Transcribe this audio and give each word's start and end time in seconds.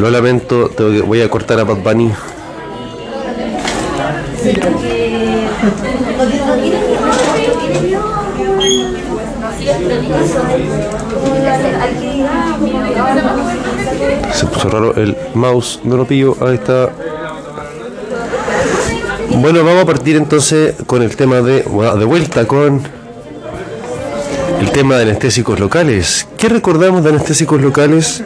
Lo 0.00 0.08
lamento, 0.10 0.70
tengo 0.70 0.90
que- 0.92 1.02
voy 1.02 1.20
a 1.20 1.28
cortar 1.28 1.60
a 1.60 1.64
Bad 1.64 1.78
Bunny. 1.84 2.10
Se 14.32 14.46
puso 14.46 14.68
raro 14.70 14.94
el 14.96 15.16
mouse, 15.34 15.80
no 15.84 15.96
lo 15.96 16.04
pillo, 16.06 16.36
ahí 16.40 16.54
está. 16.54 16.90
Bueno, 19.36 19.64
vamos 19.64 19.82
a 19.82 19.86
partir 19.86 20.16
entonces 20.16 20.74
con 20.86 21.02
el 21.02 21.16
tema 21.16 21.36
de, 21.40 21.62
de 21.62 22.04
vuelta 22.04 22.46
con 22.46 22.80
el 24.60 24.70
tema 24.70 24.96
de 24.96 25.02
anestésicos 25.02 25.58
locales. 25.58 26.26
¿Qué 26.36 26.48
recordamos 26.48 27.02
de 27.02 27.10
anestésicos 27.10 27.60
locales? 27.60 28.22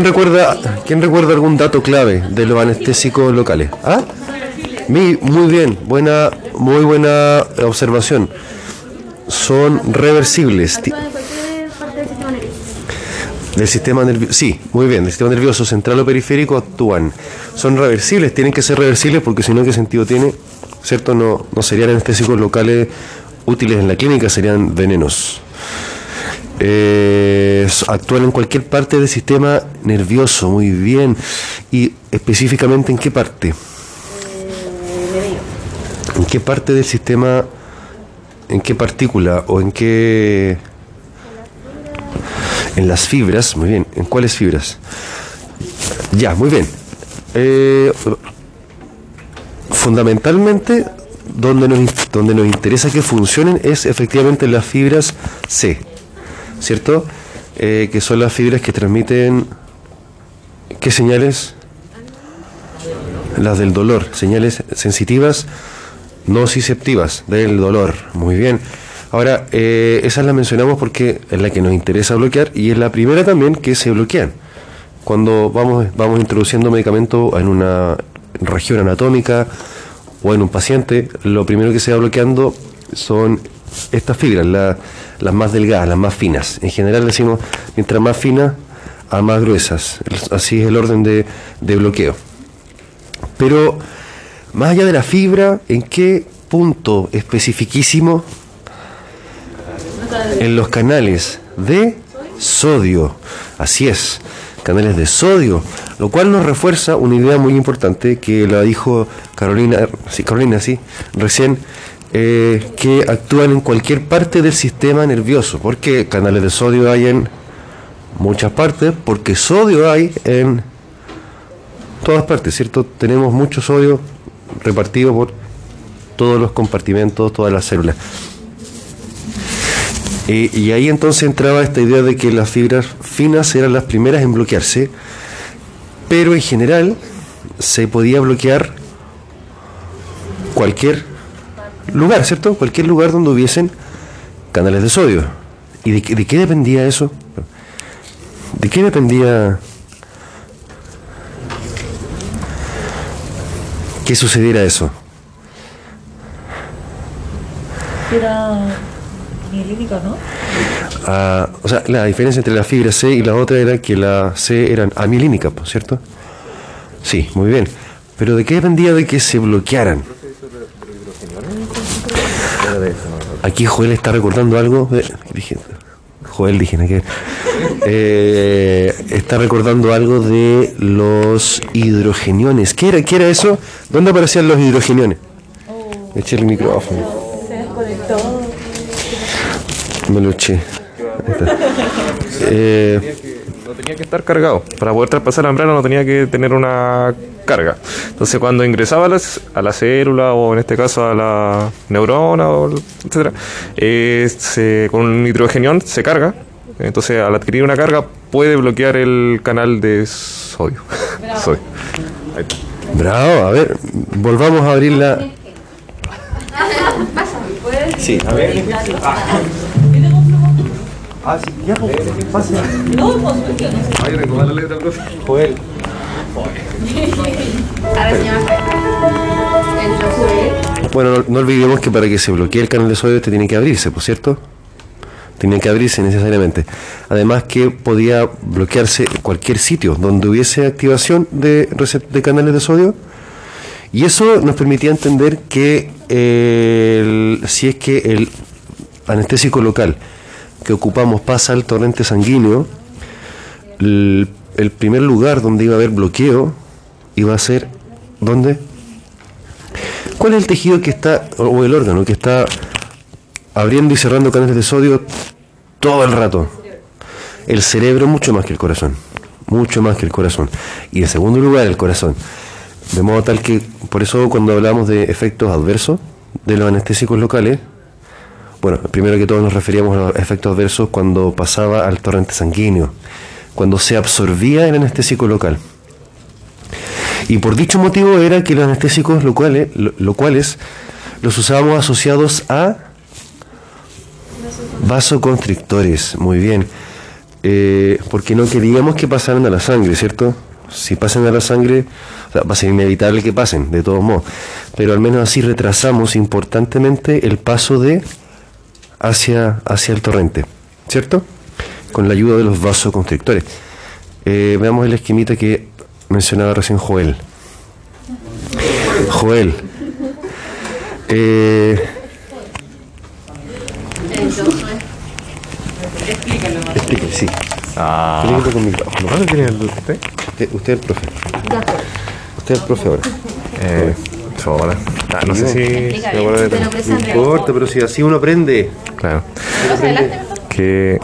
¿Quién 0.00 0.14
recuerda, 0.14 0.56
¿Quién 0.86 1.02
recuerda 1.02 1.34
algún 1.34 1.58
dato 1.58 1.82
clave 1.82 2.22
de 2.30 2.46
los 2.46 2.58
anestésicos 2.58 3.34
locales? 3.34 3.68
¿Ah? 3.84 4.00
Muy 4.88 5.18
bien, 5.46 5.78
buena, 5.84 6.30
muy 6.54 6.82
buena 6.86 7.44
observación. 7.62 8.30
Son 9.28 9.92
reversibles. 9.92 10.80
Del 13.54 13.68
sistema 13.68 14.02
nervioso. 14.02 14.32
Sí, 14.32 14.58
muy 14.72 14.86
bien. 14.86 15.02
Del 15.04 15.12
sistema 15.12 15.28
nervioso 15.28 15.66
central 15.66 16.00
o 16.00 16.06
periférico 16.06 16.56
actúan. 16.56 17.12
Son 17.54 17.76
reversibles, 17.76 18.32
tienen 18.32 18.54
que 18.54 18.62
ser 18.62 18.78
reversibles 18.78 19.20
porque 19.20 19.42
si 19.42 19.52
no, 19.52 19.62
¿qué 19.64 19.74
sentido 19.74 20.06
tiene? 20.06 20.32
¿Cierto? 20.82 21.14
No, 21.14 21.46
no 21.54 21.60
serían 21.60 21.90
anestésicos 21.90 22.40
locales 22.40 22.88
útiles 23.44 23.78
en 23.78 23.86
la 23.86 23.96
clínica, 23.96 24.30
serían 24.30 24.74
venenos. 24.74 25.42
Eh, 26.62 27.66
actúan 27.88 28.24
en 28.24 28.30
cualquier 28.30 28.66
parte 28.66 28.98
del 28.98 29.08
sistema 29.08 29.62
nervioso, 29.82 30.50
muy 30.50 30.70
bien. 30.70 31.16
¿Y 31.72 31.94
específicamente 32.10 32.92
en 32.92 32.98
qué 32.98 33.10
parte? 33.10 33.54
¿En 36.16 36.24
qué 36.26 36.38
parte 36.38 36.74
del 36.74 36.84
sistema, 36.84 37.46
en 38.48 38.60
qué 38.60 38.74
partícula 38.74 39.44
o 39.46 39.60
en 39.60 39.72
qué... 39.72 40.58
En 42.76 42.86
las 42.86 43.08
fibras, 43.08 43.56
muy 43.56 43.70
bien. 43.70 43.86
¿En 43.96 44.04
cuáles 44.04 44.34
fibras? 44.34 44.78
Ya, 46.12 46.34
muy 46.34 46.50
bien. 46.50 46.66
Eh, 47.34 47.92
fundamentalmente, 49.70 50.84
donde 51.34 51.68
nos, 51.68 52.10
donde 52.12 52.34
nos 52.34 52.46
interesa 52.46 52.90
que 52.90 53.02
funcionen 53.02 53.60
es 53.64 53.86
efectivamente 53.86 54.44
en 54.44 54.52
las 54.52 54.64
fibras 54.64 55.14
C, 55.48 55.80
¿cierto? 56.60 57.04
Eh, 57.56 57.88
que 57.92 58.00
son 58.00 58.20
las 58.20 58.32
fibras 58.32 58.60
que 58.60 58.72
transmiten... 58.72 59.46
¿Qué 60.78 60.90
señales? 60.90 61.54
Las 63.36 63.58
del 63.58 63.72
dolor, 63.72 64.06
señales 64.12 64.62
sensitivas 64.72 65.46
nociceptivas 66.26 67.24
del 67.26 67.58
dolor. 67.58 67.94
Muy 68.14 68.36
bien. 68.36 68.60
Ahora, 69.10 69.46
eh, 69.50 70.00
esas 70.04 70.24
las 70.24 70.34
mencionamos 70.34 70.78
porque 70.78 71.20
es 71.30 71.40
la 71.40 71.50
que 71.50 71.60
nos 71.60 71.72
interesa 71.72 72.14
bloquear 72.14 72.52
y 72.54 72.70
es 72.70 72.78
la 72.78 72.92
primera 72.92 73.24
también 73.24 73.56
que 73.56 73.74
se 73.74 73.90
bloquean. 73.90 74.32
Cuando 75.04 75.50
vamos, 75.50 75.88
vamos 75.96 76.20
introduciendo 76.20 76.70
medicamento 76.70 77.36
en 77.38 77.48
una 77.48 77.96
región 78.40 78.78
anatómica 78.78 79.48
o 80.22 80.34
en 80.34 80.42
un 80.42 80.48
paciente, 80.48 81.08
lo 81.24 81.44
primero 81.44 81.72
que 81.72 81.80
se 81.80 81.92
va 81.92 81.98
bloqueando 81.98 82.54
son 82.92 83.40
estas 83.92 84.16
fibras, 84.16 84.46
la- 84.46 84.78
las 85.18 85.34
más 85.34 85.52
delgadas, 85.52 85.88
las 85.88 85.98
más 85.98 86.14
finas. 86.14 86.58
En 86.62 86.70
general 86.70 87.04
decimos, 87.06 87.40
mientras 87.76 88.00
más 88.00 88.16
finas, 88.16 88.54
a 89.10 89.22
más 89.22 89.40
gruesas. 89.40 89.98
Así 90.30 90.60
es 90.62 90.68
el 90.68 90.76
orden 90.76 91.02
de, 91.02 91.26
de 91.60 91.76
bloqueo. 91.76 92.14
Pero 93.36 93.78
más 94.52 94.70
allá 94.70 94.84
de 94.84 94.92
la 94.92 95.02
fibra, 95.02 95.60
¿en 95.68 95.82
qué 95.82 96.26
punto 96.48 97.08
especificísimo? 97.12 98.24
En 100.38 100.56
los 100.56 100.68
canales 100.68 101.40
de 101.56 101.96
sodio. 102.38 103.14
Así 103.58 103.88
es, 103.88 104.20
canales 104.62 104.96
de 104.96 105.06
sodio. 105.06 105.62
Lo 105.98 106.08
cual 106.08 106.32
nos 106.32 106.44
refuerza 106.46 106.96
una 106.96 107.16
idea 107.16 107.36
muy 107.38 107.54
importante 107.54 108.18
que 108.18 108.46
la 108.46 108.62
dijo 108.62 109.06
Carolina, 109.34 109.88
sí, 110.10 110.22
Carolina, 110.24 110.58
sí, 110.60 110.78
recién, 111.12 111.58
eh, 112.12 112.72
que 112.76 113.04
actúan 113.08 113.52
en 113.52 113.60
cualquier 113.60 114.04
parte 114.04 114.42
del 114.42 114.52
sistema 114.52 115.06
nervioso. 115.06 115.58
Porque 115.58 116.08
canales 116.08 116.42
de 116.42 116.50
sodio 116.50 116.90
hay 116.90 117.06
en 117.06 117.28
muchas 118.18 118.52
partes, 118.52 118.92
porque 119.04 119.36
sodio 119.36 119.90
hay 119.90 120.12
en 120.24 120.62
todas 122.04 122.24
partes, 122.24 122.54
¿cierto? 122.54 122.84
Tenemos 122.84 123.32
mucho 123.32 123.60
sodio 123.60 124.00
repartido 124.64 125.14
por 125.14 125.32
todos 126.16 126.40
los 126.40 126.50
compartimentos, 126.50 127.32
todas 127.32 127.52
las 127.52 127.64
células. 127.64 127.96
Y, 130.26 130.56
y 130.58 130.72
ahí 130.72 130.88
entonces 130.88 131.22
entraba 131.24 131.62
esta 131.62 131.80
idea 131.80 132.02
de 132.02 132.16
que 132.16 132.32
las 132.32 132.50
fibras 132.50 132.86
finas 133.02 133.54
eran 133.54 133.72
las 133.72 133.84
primeras 133.84 134.22
en 134.22 134.32
bloquearse, 134.32 134.90
pero 136.08 136.34
en 136.34 136.40
general 136.40 136.96
se 137.58 137.88
podía 137.88 138.20
bloquear 138.20 138.74
cualquier 140.54 141.09
lugar, 141.92 142.24
¿cierto? 142.24 142.54
Cualquier 142.54 142.86
lugar 142.86 143.12
donde 143.12 143.30
hubiesen 143.30 143.70
canales 144.52 144.82
de 144.82 144.88
sodio. 144.90 145.24
¿Y 145.84 145.92
de, 145.92 146.02
qué- 146.02 146.14
de 146.14 146.26
qué 146.26 146.38
dependía 146.38 146.86
eso? 146.86 147.10
¿De 148.58 148.68
qué 148.68 148.82
dependía 148.82 149.58
que 154.04 154.14
sucediera 154.16 154.62
eso? 154.62 154.90
Era 158.12 158.58
¿no? 160.04 160.16
Ah, 161.06 161.48
o 161.62 161.68
sea, 161.68 161.82
la 161.86 162.04
diferencia 162.04 162.40
entre 162.40 162.54
la 162.54 162.64
fibra 162.64 162.92
C 162.92 163.10
y 163.12 163.22
la 163.22 163.34
otra 163.34 163.58
era 163.58 163.78
que 163.78 163.96
la 163.96 164.32
C 164.36 164.72
eran 164.72 164.92
amielínicas, 164.96 165.52
¿pues, 165.52 165.70
¿cierto? 165.70 165.98
Sí, 167.02 167.28
muy 167.34 167.50
bien. 167.50 167.68
Pero 168.18 168.36
¿de 168.36 168.44
qué 168.44 168.56
dependía 168.56 168.92
de 168.92 169.06
que 169.06 169.18
se 169.20 169.38
bloquearan? 169.38 170.02
Aquí 173.42 173.66
Joel 173.66 173.92
está 173.92 174.12
recordando 174.12 174.58
algo. 174.58 174.88
de- 174.90 175.04
Joel 176.28 176.58
dije, 176.58 176.76
¿no? 176.76 176.86
que 176.86 177.02
eh, 177.86 178.94
está 179.10 179.38
recordando 179.38 179.92
algo 179.92 180.20
de 180.20 180.74
los 180.78 181.60
hidrogeniones. 181.72 182.74
¿Qué 182.74 182.88
era, 182.88 183.02
¿Qué 183.02 183.16
era 183.16 183.28
eso? 183.28 183.58
¿Dónde 183.88 184.10
aparecían 184.10 184.46
los 184.48 184.58
hidrogeniones? 184.58 185.18
Eché 186.14 186.36
el 186.36 186.44
micrófono. 186.44 187.06
Se 187.48 187.54
desconectó. 187.54 188.40
Me 190.12 190.20
lo 190.20 190.30
eché. 190.30 190.60
Eh, 192.42 193.14
No 193.66 193.72
tenía 193.72 193.94
que 193.96 194.02
estar 194.02 194.22
cargado. 194.24 194.62
Para 194.78 194.92
poder 194.92 195.08
traspasar 195.08 195.44
la 195.44 195.50
membrana 195.50 195.74
no 195.74 195.82
tenía 195.82 196.04
que 196.04 196.26
tener 196.26 196.52
una 196.52 197.14
carga. 197.50 197.76
Entonces 198.10 198.38
cuando 198.40 198.64
ingresaba 198.64 199.06
a, 199.06 199.08
las- 199.08 199.40
a 199.54 199.60
la 199.62 199.72
célula 199.72 200.32
o 200.34 200.52
en 200.52 200.58
este 200.60 200.76
caso 200.76 201.08
a 201.08 201.14
la 201.14 201.70
neurona, 201.88 202.48
o 202.48 202.70
etcétera, 202.70 203.32
eh, 203.76 204.28
se- 204.38 204.88
con 204.90 205.02
un 205.02 205.26
hidrogenión 205.26 205.80
se 205.80 206.02
carga. 206.02 206.34
Entonces 206.78 207.20
al 207.20 207.34
adquirir 207.34 207.62
una 207.62 207.76
carga 207.76 208.06
puede 208.30 208.56
bloquear 208.56 208.96
el 208.96 209.40
canal 209.42 209.80
de 209.80 210.06
sodio. 210.06 210.80
sodio. 211.42 211.60
Ahí 212.36 212.42
está. 212.42 212.56
Bravo, 212.94 213.46
a 213.46 213.50
ver, 213.52 213.76
volvamos 214.16 214.62
a 214.62 214.72
abrir 214.72 214.92
la. 214.92 215.18
Sí, 217.98 218.18
a 218.26 218.32
ver. 218.34 218.64
Ah, 221.22 221.38
sí, 221.38 221.52
ya, 221.66 221.74
pues, 221.74 221.94
pase. 222.32 222.54
Ay, 224.02 224.16
recordar 224.16 224.46
la 224.48 224.54
letra, 224.54 224.78
profe. 224.78 225.00
Joel. 225.26 225.54
Bueno, 230.92 231.24
no, 231.28 231.38
olvidemos 231.38 231.80
que 231.80 231.90
para 231.90 232.08
que 232.08 232.18
se 232.18 232.32
bloquee 232.32 232.62
el 232.62 232.68
canal 232.68 232.88
de 232.88 232.96
sodio 232.96 233.16
este 233.16 233.30
tiene 233.30 233.46
que 233.46 233.56
abrirse, 233.56 233.90
¿por 233.90 234.02
cierto? 234.02 234.38
Tiene 235.38 235.60
que 235.60 235.68
abrirse 235.68 236.02
necesariamente. 236.02 236.66
Además 237.08 237.44
que 237.44 237.70
podía 237.70 238.28
bloquearse 238.42 239.06
cualquier 239.22 239.58
sitio 239.58 239.94
donde 239.94 240.28
hubiese 240.28 240.66
activación 240.66 241.28
de, 241.30 241.68
de 242.10 242.22
canales 242.22 242.52
de 242.54 242.60
sodio. 242.60 242.94
Y 243.92 244.04
eso 244.04 244.40
nos 244.40 244.54
permitía 244.54 244.90
entender 244.90 245.38
que 245.48 245.90
si 247.46 247.68
es 247.68 247.74
que 247.76 247.98
el 247.98 248.28
anestésico 249.06 249.60
local 249.60 249.96
que 250.64 250.72
ocupamos 250.72 251.20
pasa 251.20 251.52
al 251.52 251.64
torrente 251.64 252.04
sanguíneo, 252.04 252.66
el, 253.78 254.28
el 254.60 254.70
primer 254.70 255.02
lugar 255.02 255.40
donde 255.40 255.64
iba 255.64 255.74
a 255.74 255.76
haber 255.76 255.90
bloqueo 255.90 256.52
iba 257.16 257.34
a 257.34 257.38
ser 257.38 257.68
¿dónde? 258.20 258.58
¿Cuál 260.18 260.34
es 260.34 260.42
el 260.42 260.46
tejido 260.46 260.80
que 260.80 260.90
está 260.90 261.28
o 261.38 261.64
el 261.64 261.74
órgano 261.74 262.04
que 262.04 262.12
está 262.12 262.44
abriendo 263.54 263.94
y 263.94 263.96
cerrando 263.96 264.30
canales 264.30 264.54
de 264.54 264.62
sodio 264.62 265.02
todo 265.80 266.04
el 266.04 266.12
rato? 266.12 266.48
El 267.46 267.62
cerebro 267.62 268.06
mucho 268.06 268.32
más 268.34 268.44
que 268.44 268.52
el 268.52 268.58
corazón, 268.58 268.94
mucho 269.46 269.80
más 269.80 269.96
que 269.96 270.04
el 270.04 270.12
corazón. 270.12 270.50
Y 270.92 271.02
en 271.02 271.08
segundo 271.08 271.40
lugar, 271.40 271.66
el 271.66 271.76
corazón. 271.78 272.14
De 272.92 273.02
modo 273.02 273.22
tal 273.22 273.40
que, 273.40 273.62
por 273.88 274.02
eso 274.02 274.28
cuando 274.28 274.52
hablamos 274.52 274.88
de 274.88 275.04
efectos 275.04 275.50
adversos 275.50 275.98
de 276.44 276.56
los 276.58 276.68
anestésicos 276.68 277.18
locales, 277.18 277.58
bueno, 278.60 278.78
primero 278.78 279.16
que 279.16 279.26
todo 279.26 279.40
nos 279.40 279.54
referíamos 279.54 279.96
a 279.96 280.00
los 280.00 280.16
efectos 280.16 280.54
adversos 280.54 280.90
cuando 280.90 281.34
pasaba 281.34 281.88
al 281.88 282.00
torrente 282.00 282.34
sanguíneo, 282.34 282.92
cuando 283.54 283.78
se 283.78 283.96
absorbía 283.96 284.66
el 284.68 284.74
anestésico 284.76 285.26
local. 285.26 285.58
Y 287.28 287.38
por 287.38 287.54
dicho 287.56 287.78
motivo 287.78 288.18
era 288.18 288.42
que 288.42 288.54
los 288.54 288.64
anestésicos 288.64 289.22
locales, 289.24 289.68
lo- 289.74 289.92
locales 289.98 290.58
los 291.22 291.36
usábamos 291.38 291.78
asociados 291.78 292.44
a 292.48 292.76
vasoconstrictores, 294.86 296.16
muy 296.18 296.38
bien. 296.38 296.66
Eh, 297.42 297.98
porque 298.10 298.34
no 298.34 298.46
queríamos 298.46 298.94
que 298.96 299.08
pasaran 299.08 299.46
a 299.46 299.50
la 299.50 299.60
sangre, 299.60 299.94
¿cierto? 299.96 300.34
Si 300.70 300.94
pasan 300.96 301.26
a 301.26 301.30
la 301.30 301.40
sangre, 301.40 301.84
va 302.34 302.52
a 302.52 302.56
ser 302.56 302.70
inevitable 302.70 303.22
que 303.22 303.32
pasen, 303.32 303.70
de 303.70 303.82
todos 303.82 304.02
modos. 304.02 304.24
Pero 304.76 304.92
al 304.92 305.00
menos 305.00 305.22
así 305.22 305.40
retrasamos 305.40 306.16
importantemente 306.16 307.26
el 307.26 307.38
paso 307.38 307.80
de 307.80 308.02
hacia, 308.98 309.60
hacia 309.64 309.94
el 309.94 310.02
torrente, 310.02 310.44
¿cierto? 310.88 311.22
Con 311.92 312.08
la 312.08 312.14
ayuda 312.14 312.36
de 312.36 312.44
los 312.44 312.60
vasoconstrictores. 312.60 313.44
Eh, 314.24 314.58
veamos 314.60 314.86
el 314.86 314.92
esquemita 314.92 315.36
que 315.36 315.68
mencionaba 316.08 316.54
recién 316.54 316.78
Joel. 316.78 317.16
Joel. 319.10 319.54
Eh, 321.08 321.78
explíquele, 326.74 327.12
sí. 327.12 327.26
Ah, 327.76 328.22
Explíquele 328.24 328.52
con 328.52 328.66
micrófono. 328.66 329.08
¿dónde 329.08 329.26
tiene 329.26 329.44
el 329.44 329.62
usted? 329.62 329.98
Usted, 330.28 330.48
usted 330.52 330.72
es 330.72 330.80
el 330.80 330.86
profe. 330.86 331.06
Usted 332.38 332.54
es 332.54 332.60
el 332.60 332.66
profe 332.66 332.88
ahora. 332.88 333.02
Eh, 333.62 333.94
chola. 334.36 334.76
Ah, 335.12 335.20
no 335.26 335.34
sé 335.34 335.48
si 335.48 335.58
de 335.58 336.60
No 336.86 336.98
importa, 336.98 337.52
pero 337.52 337.66
si 337.66 337.80
así 337.80 338.02
uno 338.02 338.16
aprende. 338.16 338.70
Claro. 338.96 339.22
Que, 340.48 340.98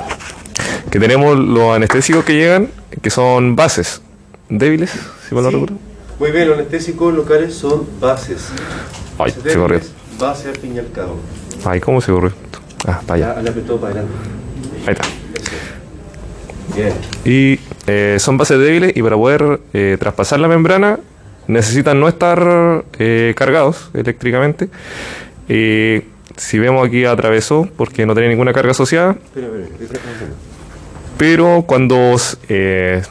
que 0.90 1.00
tenemos 1.00 1.38
los 1.38 1.74
anestésicos 1.74 2.24
que 2.24 2.34
llegan, 2.34 2.68
que 3.02 3.10
son 3.10 3.56
bases 3.56 4.02
débiles, 4.48 4.92
si 5.28 5.34
mal 5.34 5.44
no 5.44 5.50
recuerdo. 5.50 5.76
Muy 6.18 6.30
bien, 6.30 6.48
los 6.48 6.58
anestésicos 6.58 7.14
locales 7.14 7.54
son 7.54 7.86
bases. 8.00 8.48
Ay, 9.18 9.32
se 9.32 9.54
corrió. 9.54 9.80
Base 10.18 10.48
al 10.48 10.56
fin 10.56 10.74
y 10.76 10.78
al 10.78 10.90
cabo. 10.92 11.16
Ay, 11.64 11.80
¿cómo 11.80 12.00
se 12.00 12.12
corrió? 12.12 12.32
Ah, 12.86 13.00
apretó 13.00 13.78
para 13.78 14.00
adelante. 14.00 14.14
Ahí 14.86 14.92
está. 14.92 15.04
Bien. 16.74 16.92
Y 17.24 17.60
eh, 17.86 18.16
son 18.18 18.38
bases 18.38 18.58
débiles 18.58 18.96
y 18.96 19.02
para 19.02 19.16
poder 19.16 19.60
eh, 19.72 19.96
traspasar 19.98 20.40
la 20.40 20.48
membrana 20.48 20.98
necesitan 21.48 22.00
no 22.00 22.08
estar 22.08 22.84
eh, 22.98 23.34
cargados 23.36 23.90
eléctricamente. 23.94 24.68
Y 25.48 26.02
si 26.36 26.58
vemos 26.58 26.86
aquí 26.86 27.04
atravesó 27.04 27.68
porque 27.76 28.04
no 28.06 28.14
tenía 28.14 28.30
ninguna 28.30 28.52
carga 28.52 28.72
asociada, 28.72 29.12
Espera, 29.12 29.46
espera, 29.46 29.66
¿qué 29.78 29.84
está 29.84 29.98
pasando? 29.98 30.36
Pero 31.16 31.64
cuando 31.66 32.16
eh, 32.48 33.02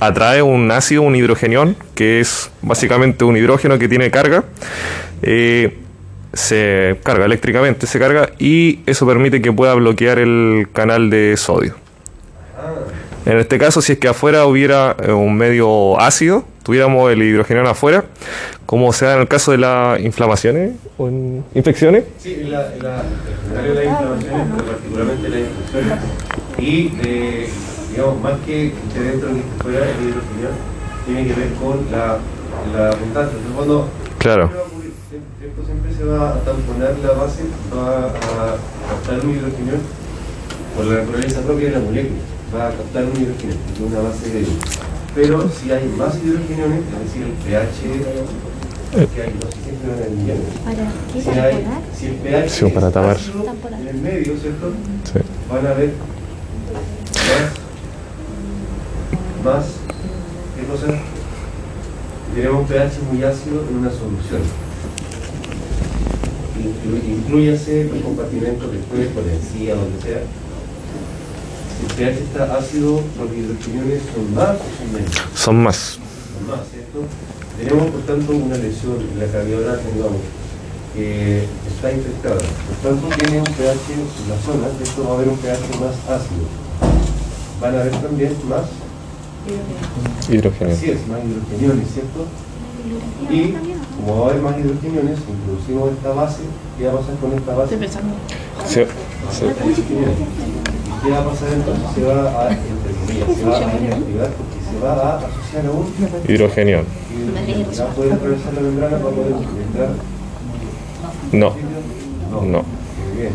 atrae 0.00 0.42
un 0.42 0.70
ácido, 0.70 1.02
un 1.02 1.16
hidrogenión, 1.16 1.76
que 1.94 2.20
es 2.20 2.50
básicamente 2.62 3.24
un 3.24 3.36
hidrógeno 3.36 3.78
que 3.78 3.88
tiene 3.88 4.10
carga, 4.10 4.44
eh, 5.22 5.78
se 6.32 6.98
carga 7.02 7.24
eléctricamente, 7.24 7.86
se 7.86 7.98
carga 7.98 8.30
y 8.38 8.80
eso 8.86 9.06
permite 9.06 9.40
que 9.40 9.52
pueda 9.52 9.74
bloquear 9.74 10.18
el 10.18 10.68
canal 10.72 11.10
de 11.10 11.36
sodio. 11.36 11.74
En 13.26 13.38
este 13.38 13.58
caso, 13.58 13.82
si 13.82 13.92
es 13.92 13.98
que 13.98 14.08
afuera 14.08 14.46
hubiera 14.46 14.96
eh, 15.02 15.12
un 15.12 15.36
medio 15.36 16.00
ácido, 16.00 16.44
tuviéramos 16.62 17.10
el 17.12 17.22
hidrogenión 17.22 17.66
afuera, 17.66 18.04
como 18.64 18.92
se 18.92 19.04
da 19.04 19.14
en 19.14 19.20
el 19.20 19.28
caso 19.28 19.52
de 19.52 19.58
las 19.58 20.00
inflamaciones 20.00 20.72
o 20.96 21.08
en 21.08 21.44
infecciones, 21.54 22.04
Sí, 22.18 22.44
la, 22.44 22.70
la, 22.80 23.02
en 23.68 23.74
las 23.74 23.84
inflamaciones, 23.84 24.46
pero 24.56 24.64
particularmente 24.64 25.28
las 25.28 25.40
infecciones. 25.40 25.98
Y, 26.58 26.92
eh, 27.04 27.48
digamos, 27.90 28.20
más 28.20 28.34
que 28.40 28.72
que 28.72 28.88
esté 28.88 29.00
dentro 29.00 29.30
ni 29.30 29.40
que 29.40 29.62
fuera 29.62 29.78
el 29.78 30.08
hidrogenión, 30.08 30.52
tiene 31.06 31.26
que 31.26 31.34
ver 31.34 31.52
con 31.54 31.78
la, 31.90 32.18
la 32.74 32.90
abundancia. 32.90 33.36
Entonces, 33.38 33.54
cuando 33.54 33.88
Claro. 34.18 34.50
Esto 35.40 35.64
siempre 35.64 35.94
se 35.94 36.04
va 36.04 36.34
a 36.34 36.40
tamponar 36.40 36.96
la 37.02 37.12
base, 37.12 37.44
va 37.72 38.08
a 38.08 38.56
captar 38.90 39.24
un 39.24 39.30
hidrogenión 39.30 39.78
por 40.76 40.84
la 40.86 41.00
naturaleza 41.00 41.40
propia 41.42 41.68
de 41.68 41.74
la 41.74 41.80
molécula. 41.80 42.20
Va 42.54 42.68
a 42.68 42.70
captar 42.72 43.04
un 43.04 43.16
hidrogenión, 43.16 43.58
que 43.64 43.72
es 43.72 43.80
una 43.80 44.00
base 44.00 44.28
de 44.30 44.46
Pero 45.14 45.48
si 45.48 45.70
hay 45.70 45.86
más 45.96 46.18
hidrogeniones, 46.18 46.80
es 46.80 47.04
decir, 47.06 47.22
el 47.22 47.32
pH 47.46 48.58
que 49.14 49.22
hay, 49.22 49.34
no 49.34 49.50
sé 49.50 49.56
si 49.56 49.62
siempre 49.64 49.90
van 49.90 50.02
a 50.02 50.10
millones. 50.10 50.48
¿Para 50.64 50.76
qué? 50.76 51.20
Si, 51.20 51.28
¿Para 51.28 51.44
hay, 51.44 51.66
si 51.94 52.06
el 52.06 52.14
pH 52.16 52.48
Sí, 52.48 52.64
para 52.74 52.88
es 53.12 53.30
en 53.80 53.88
el 53.88 54.00
medio, 54.02 54.36
¿cierto? 54.36 54.72
Sí. 55.04 55.18
Van 55.50 55.66
a 55.66 55.70
haber 55.70 55.92
más, 59.44 59.54
más, 59.56 59.64
¿qué 60.56 60.66
cosa? 60.66 60.86
Tenemos 62.34 62.60
un 62.62 62.66
pH 62.66 62.98
muy 63.10 63.22
ácido 63.24 63.62
en 63.68 63.76
una 63.78 63.90
solución. 63.90 64.42
Inclu- 66.58 67.04
Inclúyase 67.18 67.82
el 67.82 68.00
compartimento 68.02 68.68
después, 68.68 69.08
por 69.08 69.22
encía, 69.28 69.74
donde 69.74 70.00
sea. 70.02 70.20
Si 71.78 71.86
el 71.86 71.92
pH 71.92 72.18
está 72.24 72.56
ácido, 72.56 73.00
los 73.18 73.32
hidrogeniones 73.36 74.02
son 74.14 74.34
más 74.34 74.56
o 74.56 74.58
son 74.78 74.92
menos 74.92 75.12
Son 75.34 75.62
más. 75.62 75.98
más, 76.48 76.60
¿cierto? 76.70 77.04
Tenemos, 77.58 77.90
por 77.90 78.00
tanto, 78.02 78.32
una 78.32 78.56
lesión 78.56 78.96
en 79.12 79.18
la 79.18 79.26
cavidad 79.26 79.60
oral, 79.60 79.80
digamos, 79.94 80.20
que 80.98 81.44
está 81.68 81.92
infectada. 81.92 82.38
Por 82.42 82.76
tanto, 82.82 83.06
tiene 83.16 83.38
un 83.38 83.44
pH 83.44 83.86
en 83.94 84.28
la 84.28 84.38
zona, 84.42 84.66
esto 84.82 85.04
va 85.04 85.10
a 85.10 85.14
haber 85.14 85.28
un 85.28 85.36
pH 85.38 85.62
más 85.78 85.94
ácido. 86.10 86.46
Van 87.60 87.74
a 87.76 87.80
haber 87.80 87.92
también 88.02 88.32
más, 88.48 88.66
Hidrógeno. 90.28 90.72
así 90.72 90.90
es, 90.90 91.06
más 91.06 91.20
hidrogeniones, 91.24 91.86
¿cierto? 91.94 92.26
Y 93.30 93.54
como 93.96 94.20
va 94.20 94.26
a 94.26 94.30
haber 94.30 94.42
más 94.42 94.58
hidrogeniones, 94.58 95.18
introducimos 95.22 95.92
esta 95.92 96.10
base, 96.10 96.42
¿qué 96.76 96.86
va 96.86 96.92
a 96.92 96.96
pasar 96.98 97.14
con 97.16 97.32
esta 97.32 97.54
base? 97.54 97.78
Sí. 98.66 98.82
Sí. 99.30 99.44
¿Y 99.44 101.04
qué 101.04 101.10
va 101.10 101.18
a 101.20 101.24
pasar 101.30 101.48
entonces? 101.54 101.84
Se 101.94 102.02
va 102.02 102.42
a, 102.42 102.50
entre 102.50 102.92
comillas, 102.98 103.36
se 103.38 103.44
va 103.44 103.56
a 103.56 103.78
inactivar 103.78 104.30
porque 104.34 104.58
se 104.66 104.84
va 104.84 104.92
a 104.92 105.16
asociar 105.18 105.66
a 105.66 105.70
un 105.70 105.86
Hidrogenión. 106.26 106.84
y 107.46 107.78
va 107.78 107.84
a 107.84 107.94
poder 107.94 108.12
atravesar 108.14 108.54
la 108.54 108.60
membrana 108.60 108.98
para 108.98 109.14
poder 109.14 109.32
entrar 109.32 110.17
No. 111.32 111.52
No. 112.30 112.40
No. 112.42 112.62
Muy 112.62 113.20
bien. 113.20 113.32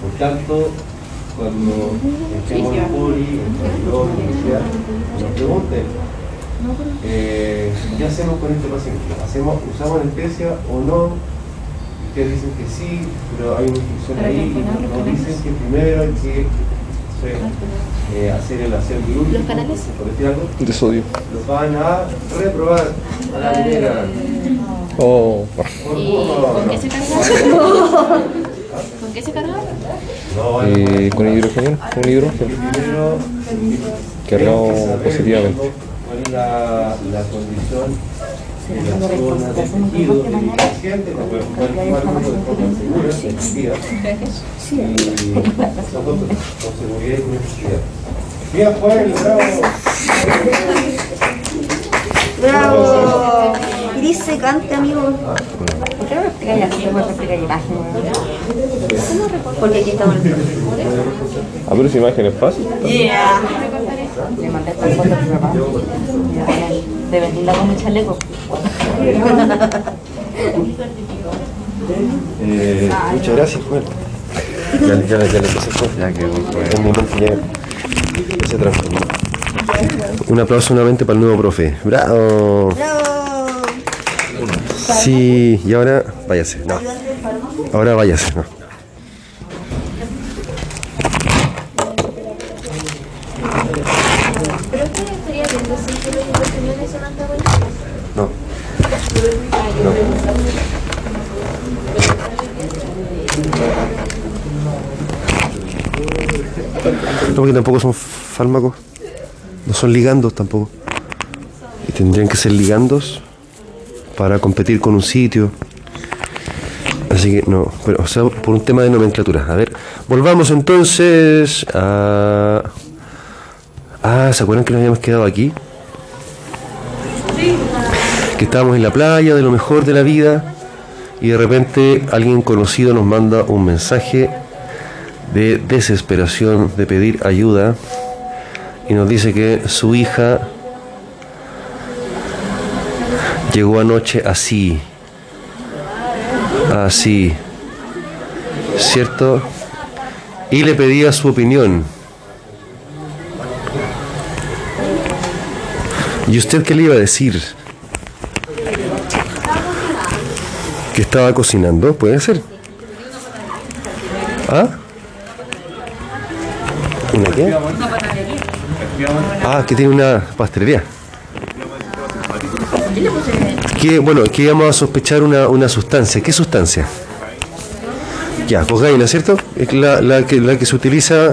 Por 0.00 0.10
tanto, 0.18 0.68
cuando 1.36 1.92
estemos 2.38 2.76
en 2.76 2.84
poli, 2.88 3.40
en 3.40 4.28
que 4.28 4.48
sea, 4.48 4.60
nos 5.20 5.30
pregunten, 5.32 5.84
eh, 7.04 7.72
¿qué 7.98 8.04
hacemos 8.04 8.38
con 8.38 8.52
este 8.52 8.68
paciente? 8.68 9.00
¿Hacemos, 9.24 9.56
¿Usamos 9.74 10.00
anestesia 10.00 10.54
o 10.70 10.80
no? 10.80 11.10
Ustedes 12.08 12.34
dicen 12.34 12.50
que 12.58 12.66
sí, 12.68 13.00
pero 13.36 13.56
hay 13.56 13.64
una 13.68 13.78
instrucción 13.78 14.18
ahí 14.24 14.52
y 14.54 14.60
nos 14.60 14.96
nos 14.96 15.06
dicen 15.06 15.42
que 15.42 15.50
primero 15.50 16.02
hay 16.02 16.12
que 16.22 16.46
eh, 18.14 18.30
hacer 18.32 18.60
el 18.60 18.74
aseo 18.74 19.00
quirúrgico. 19.06 19.38
¿Los 19.38 19.46
canales? 19.46 19.80
Por 19.96 20.10
decir 20.10 20.26
algo, 20.26 20.42
De 20.58 20.72
sodio. 20.72 21.02
los 21.32 21.46
van 21.46 21.74
a 21.76 22.04
reprobar 22.38 22.92
a 23.34 23.38
la 23.38 23.52
primera. 23.52 24.04
Oh. 24.98 25.44
¿Y 25.96 26.12
con 26.12 26.68
qué 26.70 26.78
se 26.78 26.88
carga? 26.88 27.06
¿Con 29.00 29.12
qué 29.12 29.22
se 29.22 29.32
carga? 29.32 29.54
No, 30.36 30.52
van 30.54 30.66
a- 30.66 30.78
Eh, 30.78 31.10
con 31.14 31.28
hidrogenión. 31.28 31.78
Con 31.94 32.08
hidrógeno. 32.08 32.50
Cargado 34.28 34.68
positivamente. 35.04 35.70
¿Cuál 36.08 36.22
es 36.24 36.30
la, 36.30 36.96
la 37.12 37.22
condición. 37.22 37.96
Bien, 48.52 48.72
Juan, 48.74 49.12
bravo. 49.22 49.62
¡Bravo! 52.40 53.52
Y 54.02 54.06
dice, 54.06 54.36
cante, 54.36 54.74
amigo. 54.74 55.00
¿Por 55.00 56.08
qué 56.08 56.14
no 56.16 56.22
explicáis 56.22 56.64
así? 56.64 56.84
¿Cómo 56.86 57.04
se 57.04 57.10
explica 57.10 57.34
la 57.34 57.42
imagen? 57.42 57.76
Porque 59.60 59.78
aquí 59.78 59.90
estamos 59.90 60.16
en 60.16 60.26
el 60.26 60.34
Ah, 61.68 61.70
pero 61.70 61.86
esa 61.86 61.98
imagen 61.98 62.26
es 62.26 62.34
fácil. 62.34 62.66
Yeah. 62.84 63.40
Le 64.40 64.50
mandé 64.50 64.72
esta 64.72 64.88
foto 64.88 65.14
a 65.14 65.18
tu 65.18 65.30
papá. 65.30 65.52
De 67.12 67.20
venirla 67.20 67.52
con 67.52 67.68
mi 67.68 67.76
chaleco. 67.76 68.18
Eh, 72.44 72.90
muchas 73.12 73.36
gracias, 73.36 73.62
Juan. 73.68 73.82
Ya, 74.80 74.94
ya, 75.06 75.26
ya 75.26 75.40
le 75.40 75.48
pasé. 75.48 75.70
Ya 76.00 76.12
que 76.12 76.22
En 76.24 76.84
mi 76.84 76.90
mente 76.90 77.20
ya. 77.20 78.48
Se 78.48 78.58
transformó. 78.58 78.98
Un 80.26 80.40
aplauso 80.40 80.74
nuevamente 80.74 81.04
para 81.04 81.18
el 81.18 81.24
nuevo 81.24 81.40
profe. 81.40 81.76
¡Bravo! 81.84 82.70
¡Bravo! 82.74 83.11
Sí, 84.82 85.60
y 85.64 85.74
ahora 85.74 86.04
váyase. 86.28 86.58
No. 86.66 86.80
Ahora 87.72 87.94
váyase. 87.94 88.34
No. 88.34 88.44
¿Pero 94.70 94.84
usted 94.84 95.02
estaría 95.08 95.44
viendo 95.46 95.76
si 95.76 95.94
que 95.98 96.10
las 96.16 96.48
opiniones 96.48 96.90
son 96.90 97.04
antagonistas? 97.04 97.60
No. 98.16 98.28
No, 107.28 107.36
porque 107.36 107.52
tampoco 107.52 107.80
son 107.80 107.94
fármacos. 107.94 108.74
No 109.66 109.74
son 109.74 109.92
ligandos 109.92 110.34
tampoco. 110.34 110.70
Y 111.88 111.92
tendrían 111.92 112.28
que 112.28 112.36
ser 112.36 112.52
ligandos 112.52 113.22
para 114.16 114.38
competir 114.38 114.80
con 114.80 114.94
un 114.94 115.02
sitio. 115.02 115.50
Así 117.10 117.30
que 117.30 117.50
no, 117.50 117.70
pero 117.84 118.02
o 118.02 118.06
sea, 118.06 118.24
por 118.24 118.54
un 118.54 118.64
tema 118.64 118.82
de 118.82 118.90
nomenclatura. 118.90 119.46
A 119.48 119.54
ver, 119.54 119.72
volvamos 120.08 120.50
entonces 120.50 121.66
a... 121.74 122.62
Ah, 124.02 124.30
¿se 124.32 124.42
acuerdan 124.42 124.64
que 124.64 124.72
nos 124.72 124.80
habíamos 124.80 124.98
quedado 124.98 125.24
aquí? 125.24 125.52
Que 128.38 128.44
estábamos 128.44 128.76
en 128.76 128.82
la 128.82 128.92
playa, 128.92 129.34
de 129.34 129.42
lo 129.42 129.50
mejor 129.50 129.84
de 129.84 129.92
la 129.92 130.02
vida, 130.02 130.54
y 131.20 131.28
de 131.28 131.36
repente 131.36 132.04
alguien 132.10 132.42
conocido 132.42 132.94
nos 132.94 133.04
manda 133.04 133.44
un 133.44 133.64
mensaje 133.64 134.30
de 135.34 135.58
desesperación, 135.58 136.72
de 136.76 136.86
pedir 136.86 137.20
ayuda, 137.24 137.76
y 138.88 138.94
nos 138.94 139.08
dice 139.08 139.32
que 139.32 139.62
su 139.66 139.94
hija 139.94 140.48
llegó 143.52 143.80
anoche 143.80 144.22
así, 144.24 144.80
así, 146.74 147.34
¿cierto? 148.78 149.42
Y 150.50 150.62
le 150.62 150.74
pedía 150.74 151.12
su 151.12 151.28
opinión. 151.28 151.84
¿Y 156.28 156.38
usted 156.38 156.62
qué 156.62 156.74
le 156.74 156.84
iba 156.84 156.94
a 156.94 156.98
decir? 156.98 157.42
Que 160.94 161.02
estaba 161.02 161.32
cocinando, 161.34 161.94
puede 161.94 162.20
ser. 162.20 162.42
¿Ah? 164.48 164.68
¿Una 167.12 167.30
qué? 167.30 167.54
Ah, 169.44 169.64
que 169.66 169.74
tiene 169.74 169.94
una 169.94 170.20
pastelería. 170.36 170.82
Que, 173.82 173.98
bueno, 173.98 174.22
que 174.22 174.42
íbamos 174.42 174.68
a 174.68 174.72
sospechar 174.72 175.24
una, 175.24 175.48
una 175.48 175.68
sustancia. 175.68 176.22
¿Qué 176.22 176.32
sustancia? 176.32 176.86
Ya, 178.46 178.64
cocaína, 178.64 179.08
¿cierto? 179.08 179.36
Es 179.56 179.72
la, 179.72 180.00
la 180.00 180.24
que, 180.24 180.40
la 180.40 180.56
que 180.56 180.64
se 180.66 180.76
utiliza, 180.76 181.32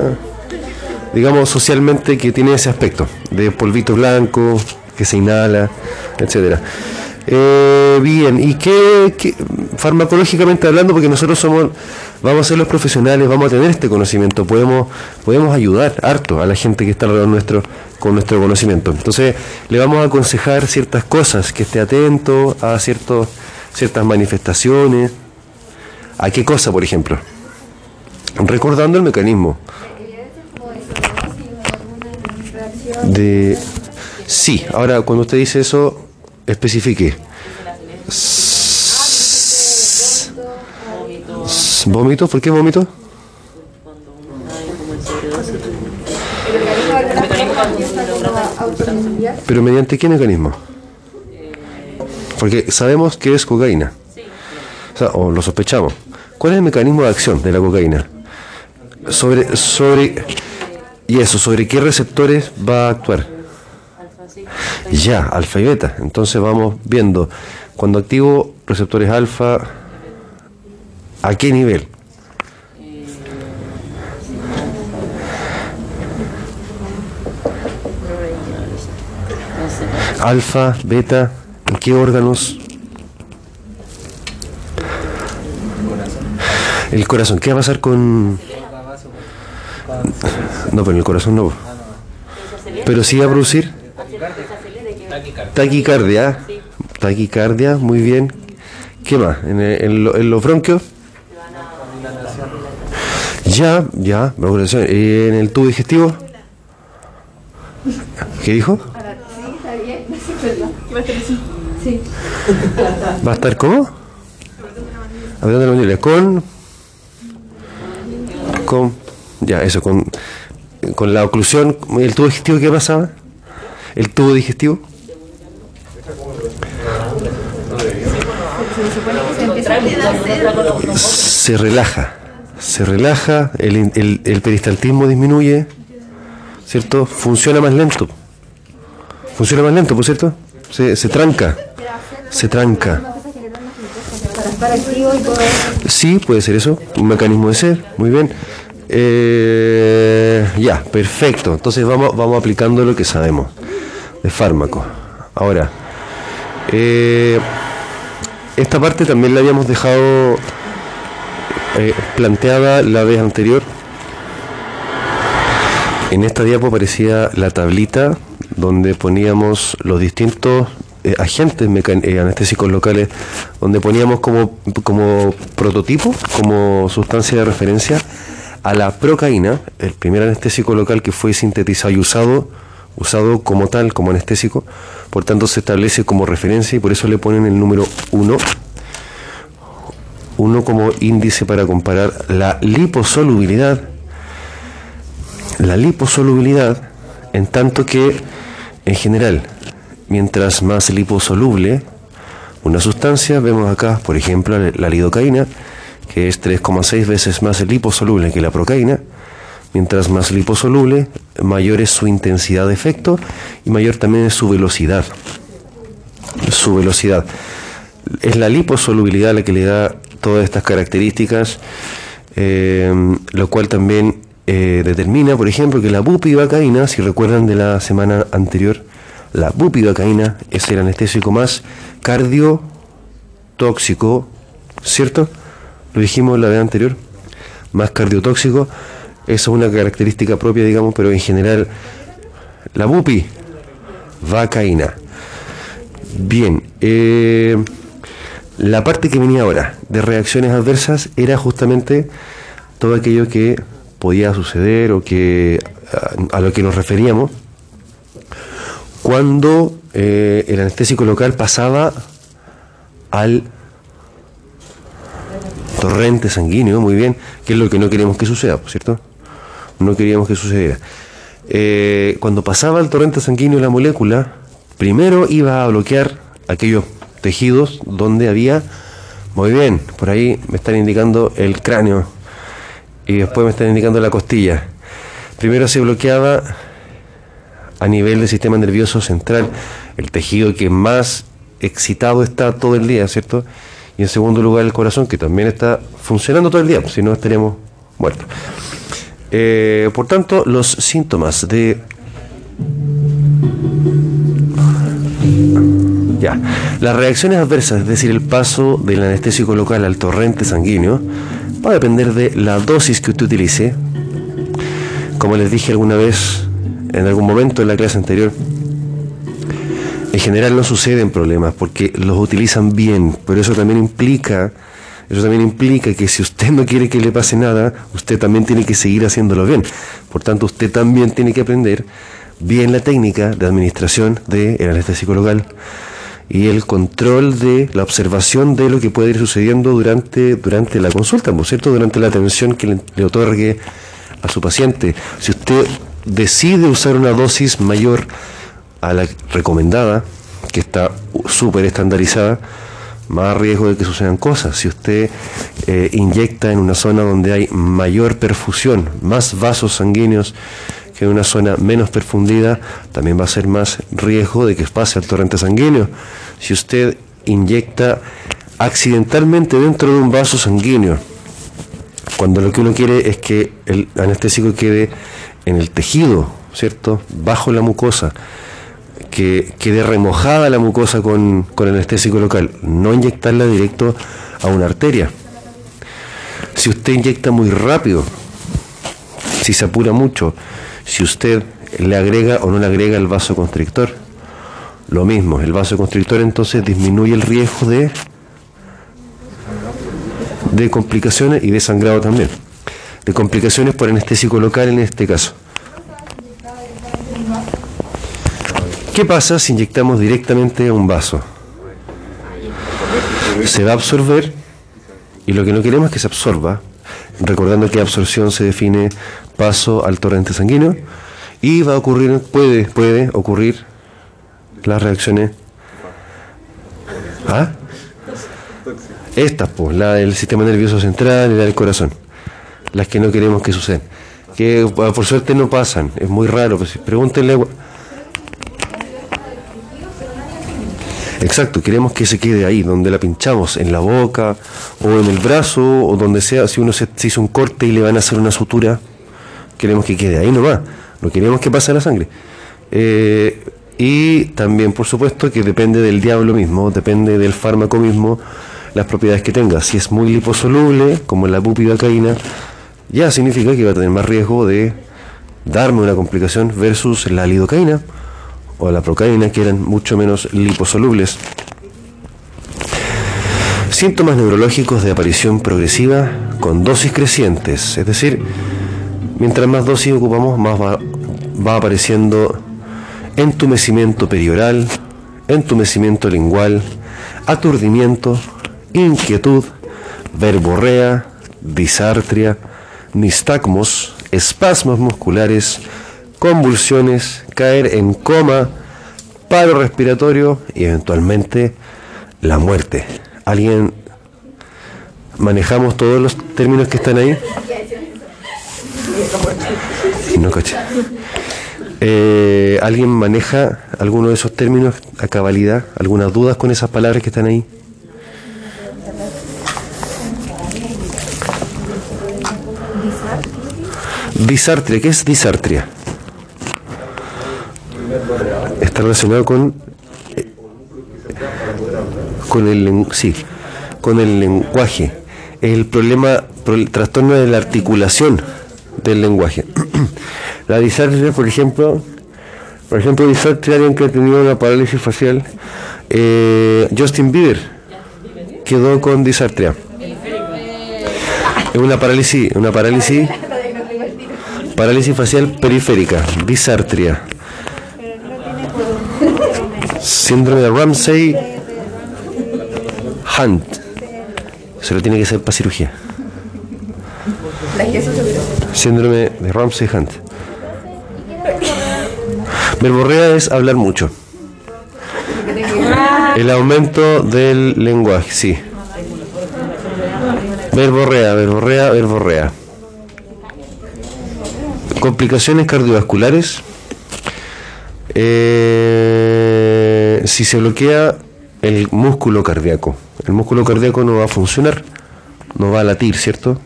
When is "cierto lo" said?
234.83-236.01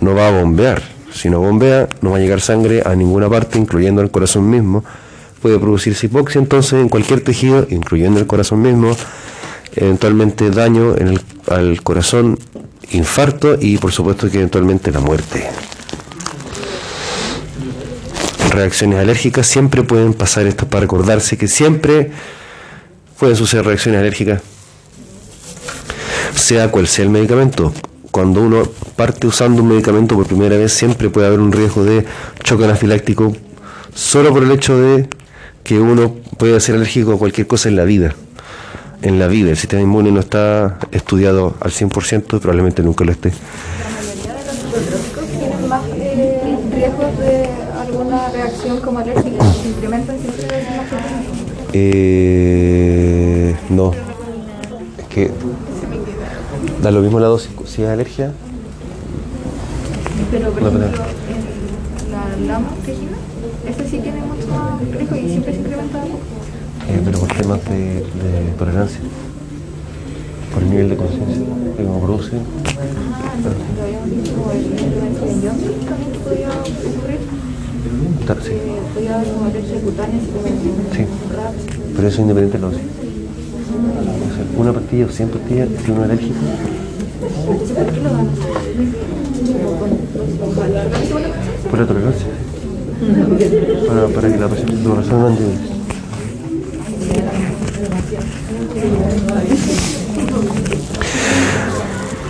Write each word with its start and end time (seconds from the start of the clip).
No 0.00 0.14
va 0.14 0.28
a 0.28 0.30
bombear. 0.30 0.82
Si 1.12 1.30
no 1.30 1.40
bombea, 1.40 1.88
no 2.00 2.10
va 2.10 2.18
a 2.18 2.20
llegar 2.20 2.40
sangre 2.40 2.82
a 2.84 2.94
ninguna 2.94 3.28
parte, 3.28 3.58
incluyendo 3.58 4.02
el 4.02 4.10
corazón 4.10 4.48
mismo. 4.48 4.84
Puede 5.42 5.58
producirse 5.58 6.06
hipoxia 6.06 6.40
entonces 6.40 6.74
en 6.74 6.88
cualquier 6.88 7.22
tejido, 7.22 7.66
incluyendo 7.70 8.20
el 8.20 8.26
corazón 8.26 8.62
mismo. 8.62 8.96
Eventualmente 9.74 10.50
daño 10.50 10.96
en 10.96 11.08
el, 11.08 11.20
al 11.48 11.82
corazón, 11.82 12.38
infarto 12.90 13.56
y 13.60 13.78
por 13.78 13.92
supuesto 13.92 14.30
que 14.30 14.38
eventualmente 14.38 14.90
la 14.90 15.00
muerte 15.00 15.48
reacciones 18.50 18.98
alérgicas, 18.98 19.46
siempre 19.46 19.82
pueden 19.82 20.14
pasar 20.14 20.46
esto 20.46 20.66
para 20.66 20.82
recordarse 20.82 21.36
que 21.36 21.48
siempre 21.48 22.10
pueden 23.18 23.36
suceder 23.36 23.66
reacciones 23.66 24.00
alérgicas, 24.00 24.40
sea 26.34 26.70
cual 26.70 26.86
sea 26.86 27.04
el 27.04 27.10
medicamento. 27.10 27.72
Cuando 28.10 28.40
uno 28.40 28.62
parte 28.96 29.26
usando 29.26 29.62
un 29.62 29.68
medicamento 29.68 30.14
por 30.16 30.26
primera 30.26 30.56
vez, 30.56 30.72
siempre 30.72 31.10
puede 31.10 31.26
haber 31.26 31.40
un 31.40 31.52
riesgo 31.52 31.84
de 31.84 32.04
choque 32.42 32.64
anafiláctico, 32.64 33.34
solo 33.94 34.32
por 34.32 34.44
el 34.44 34.50
hecho 34.50 34.78
de 34.78 35.08
que 35.62 35.78
uno 35.78 36.14
puede 36.38 36.58
ser 36.60 36.76
alérgico 36.76 37.12
a 37.12 37.18
cualquier 37.18 37.46
cosa 37.46 37.68
en 37.68 37.76
la 37.76 37.84
vida. 37.84 38.14
En 39.02 39.18
la 39.18 39.28
vida, 39.28 39.50
el 39.50 39.56
sistema 39.56 39.82
inmune 39.82 40.10
no 40.10 40.20
está 40.20 40.78
estudiado 40.90 41.54
al 41.60 41.70
100% 41.70 42.36
y 42.36 42.40
probablemente 42.40 42.82
nunca 42.82 43.04
lo 43.04 43.12
esté. 43.12 43.32
tienen 45.38 45.68
más 45.68 45.82
eh, 45.94 46.58
riesgos 46.72 47.18
de 47.18 47.48
alguna 47.78 48.28
reacción 48.30 48.80
como 48.80 48.98
alérgica, 48.98 49.52
se 49.52 49.68
incrementan 49.68 50.18
siempre 50.18 50.46
de 50.46 50.54
alguna 50.56 50.82
forma. 50.84 51.57
Eh, 51.72 53.54
no. 53.70 53.92
Es 54.98 55.04
que 55.06 55.30
da 56.82 56.90
lo 56.90 57.00
mismo 57.00 57.20
la 57.20 57.26
dosis. 57.28 57.50
Si 57.66 57.82
es 57.82 57.88
alergia, 57.88 58.32
Pero 60.30 60.50
por 60.50 60.62
No, 60.62 60.68
ejemplo, 60.68 61.02
en 62.04 62.46
la 62.46 62.52
lama 62.52 62.68
tejida, 62.84 63.16
ese 63.68 63.88
sí 63.88 63.98
tiene 64.00 64.20
mucho 64.22 64.46
más 64.48 64.80
riesgo 64.92 65.16
y 65.16 65.28
siempre 65.28 65.52
se 65.52 65.60
incrementa 65.60 66.00
poco. 66.02 66.18
eh, 66.88 67.00
pero 67.04 67.18
por 67.20 67.28
temas 67.28 67.64
de, 67.68 67.78
de 67.78 68.52
tolerancia, 68.58 69.00
por 70.52 70.62
el 70.62 70.70
nivel 70.70 70.88
de 70.90 70.96
conciencia 70.96 71.44
que 71.76 71.84
como 71.84 72.00
producen. 72.02 72.40
Ah, 72.66 73.34
no, 73.42 73.48
lo 73.76 73.82
habíamos 73.84 74.10
dicho 74.10 74.32
el 74.52 74.70
de 74.70 75.48
Johnson 75.48 75.74
también 75.86 76.12
podía 76.24 76.48
ocurrir, 76.48 77.20
sí, 78.42 78.50
si 78.50 78.56
Sí. 80.96 81.06
pero 81.94 82.08
eso 82.08 82.16
es 82.16 82.18
independiente 82.18 82.58
de 82.58 82.62
la 82.62 82.70
dosis. 82.70 82.82
O 82.82 84.34
sea, 84.34 84.60
una 84.60 84.72
pastilla 84.72 85.06
o 85.06 85.08
100 85.08 85.28
pastillas 85.28 85.68
tiene 85.84 85.98
un 85.98 86.04
alérgico. 86.04 86.34
Entonces, 87.48 87.76
¿por 91.70 91.78
la 91.78 91.86
tolerancia. 91.86 92.26
Para, 94.14 94.28
que 94.28 94.38
la 94.38 94.48
paciente 94.48 94.74
lo 94.82 94.96
resuelvan 94.96 95.36
de 95.36 95.44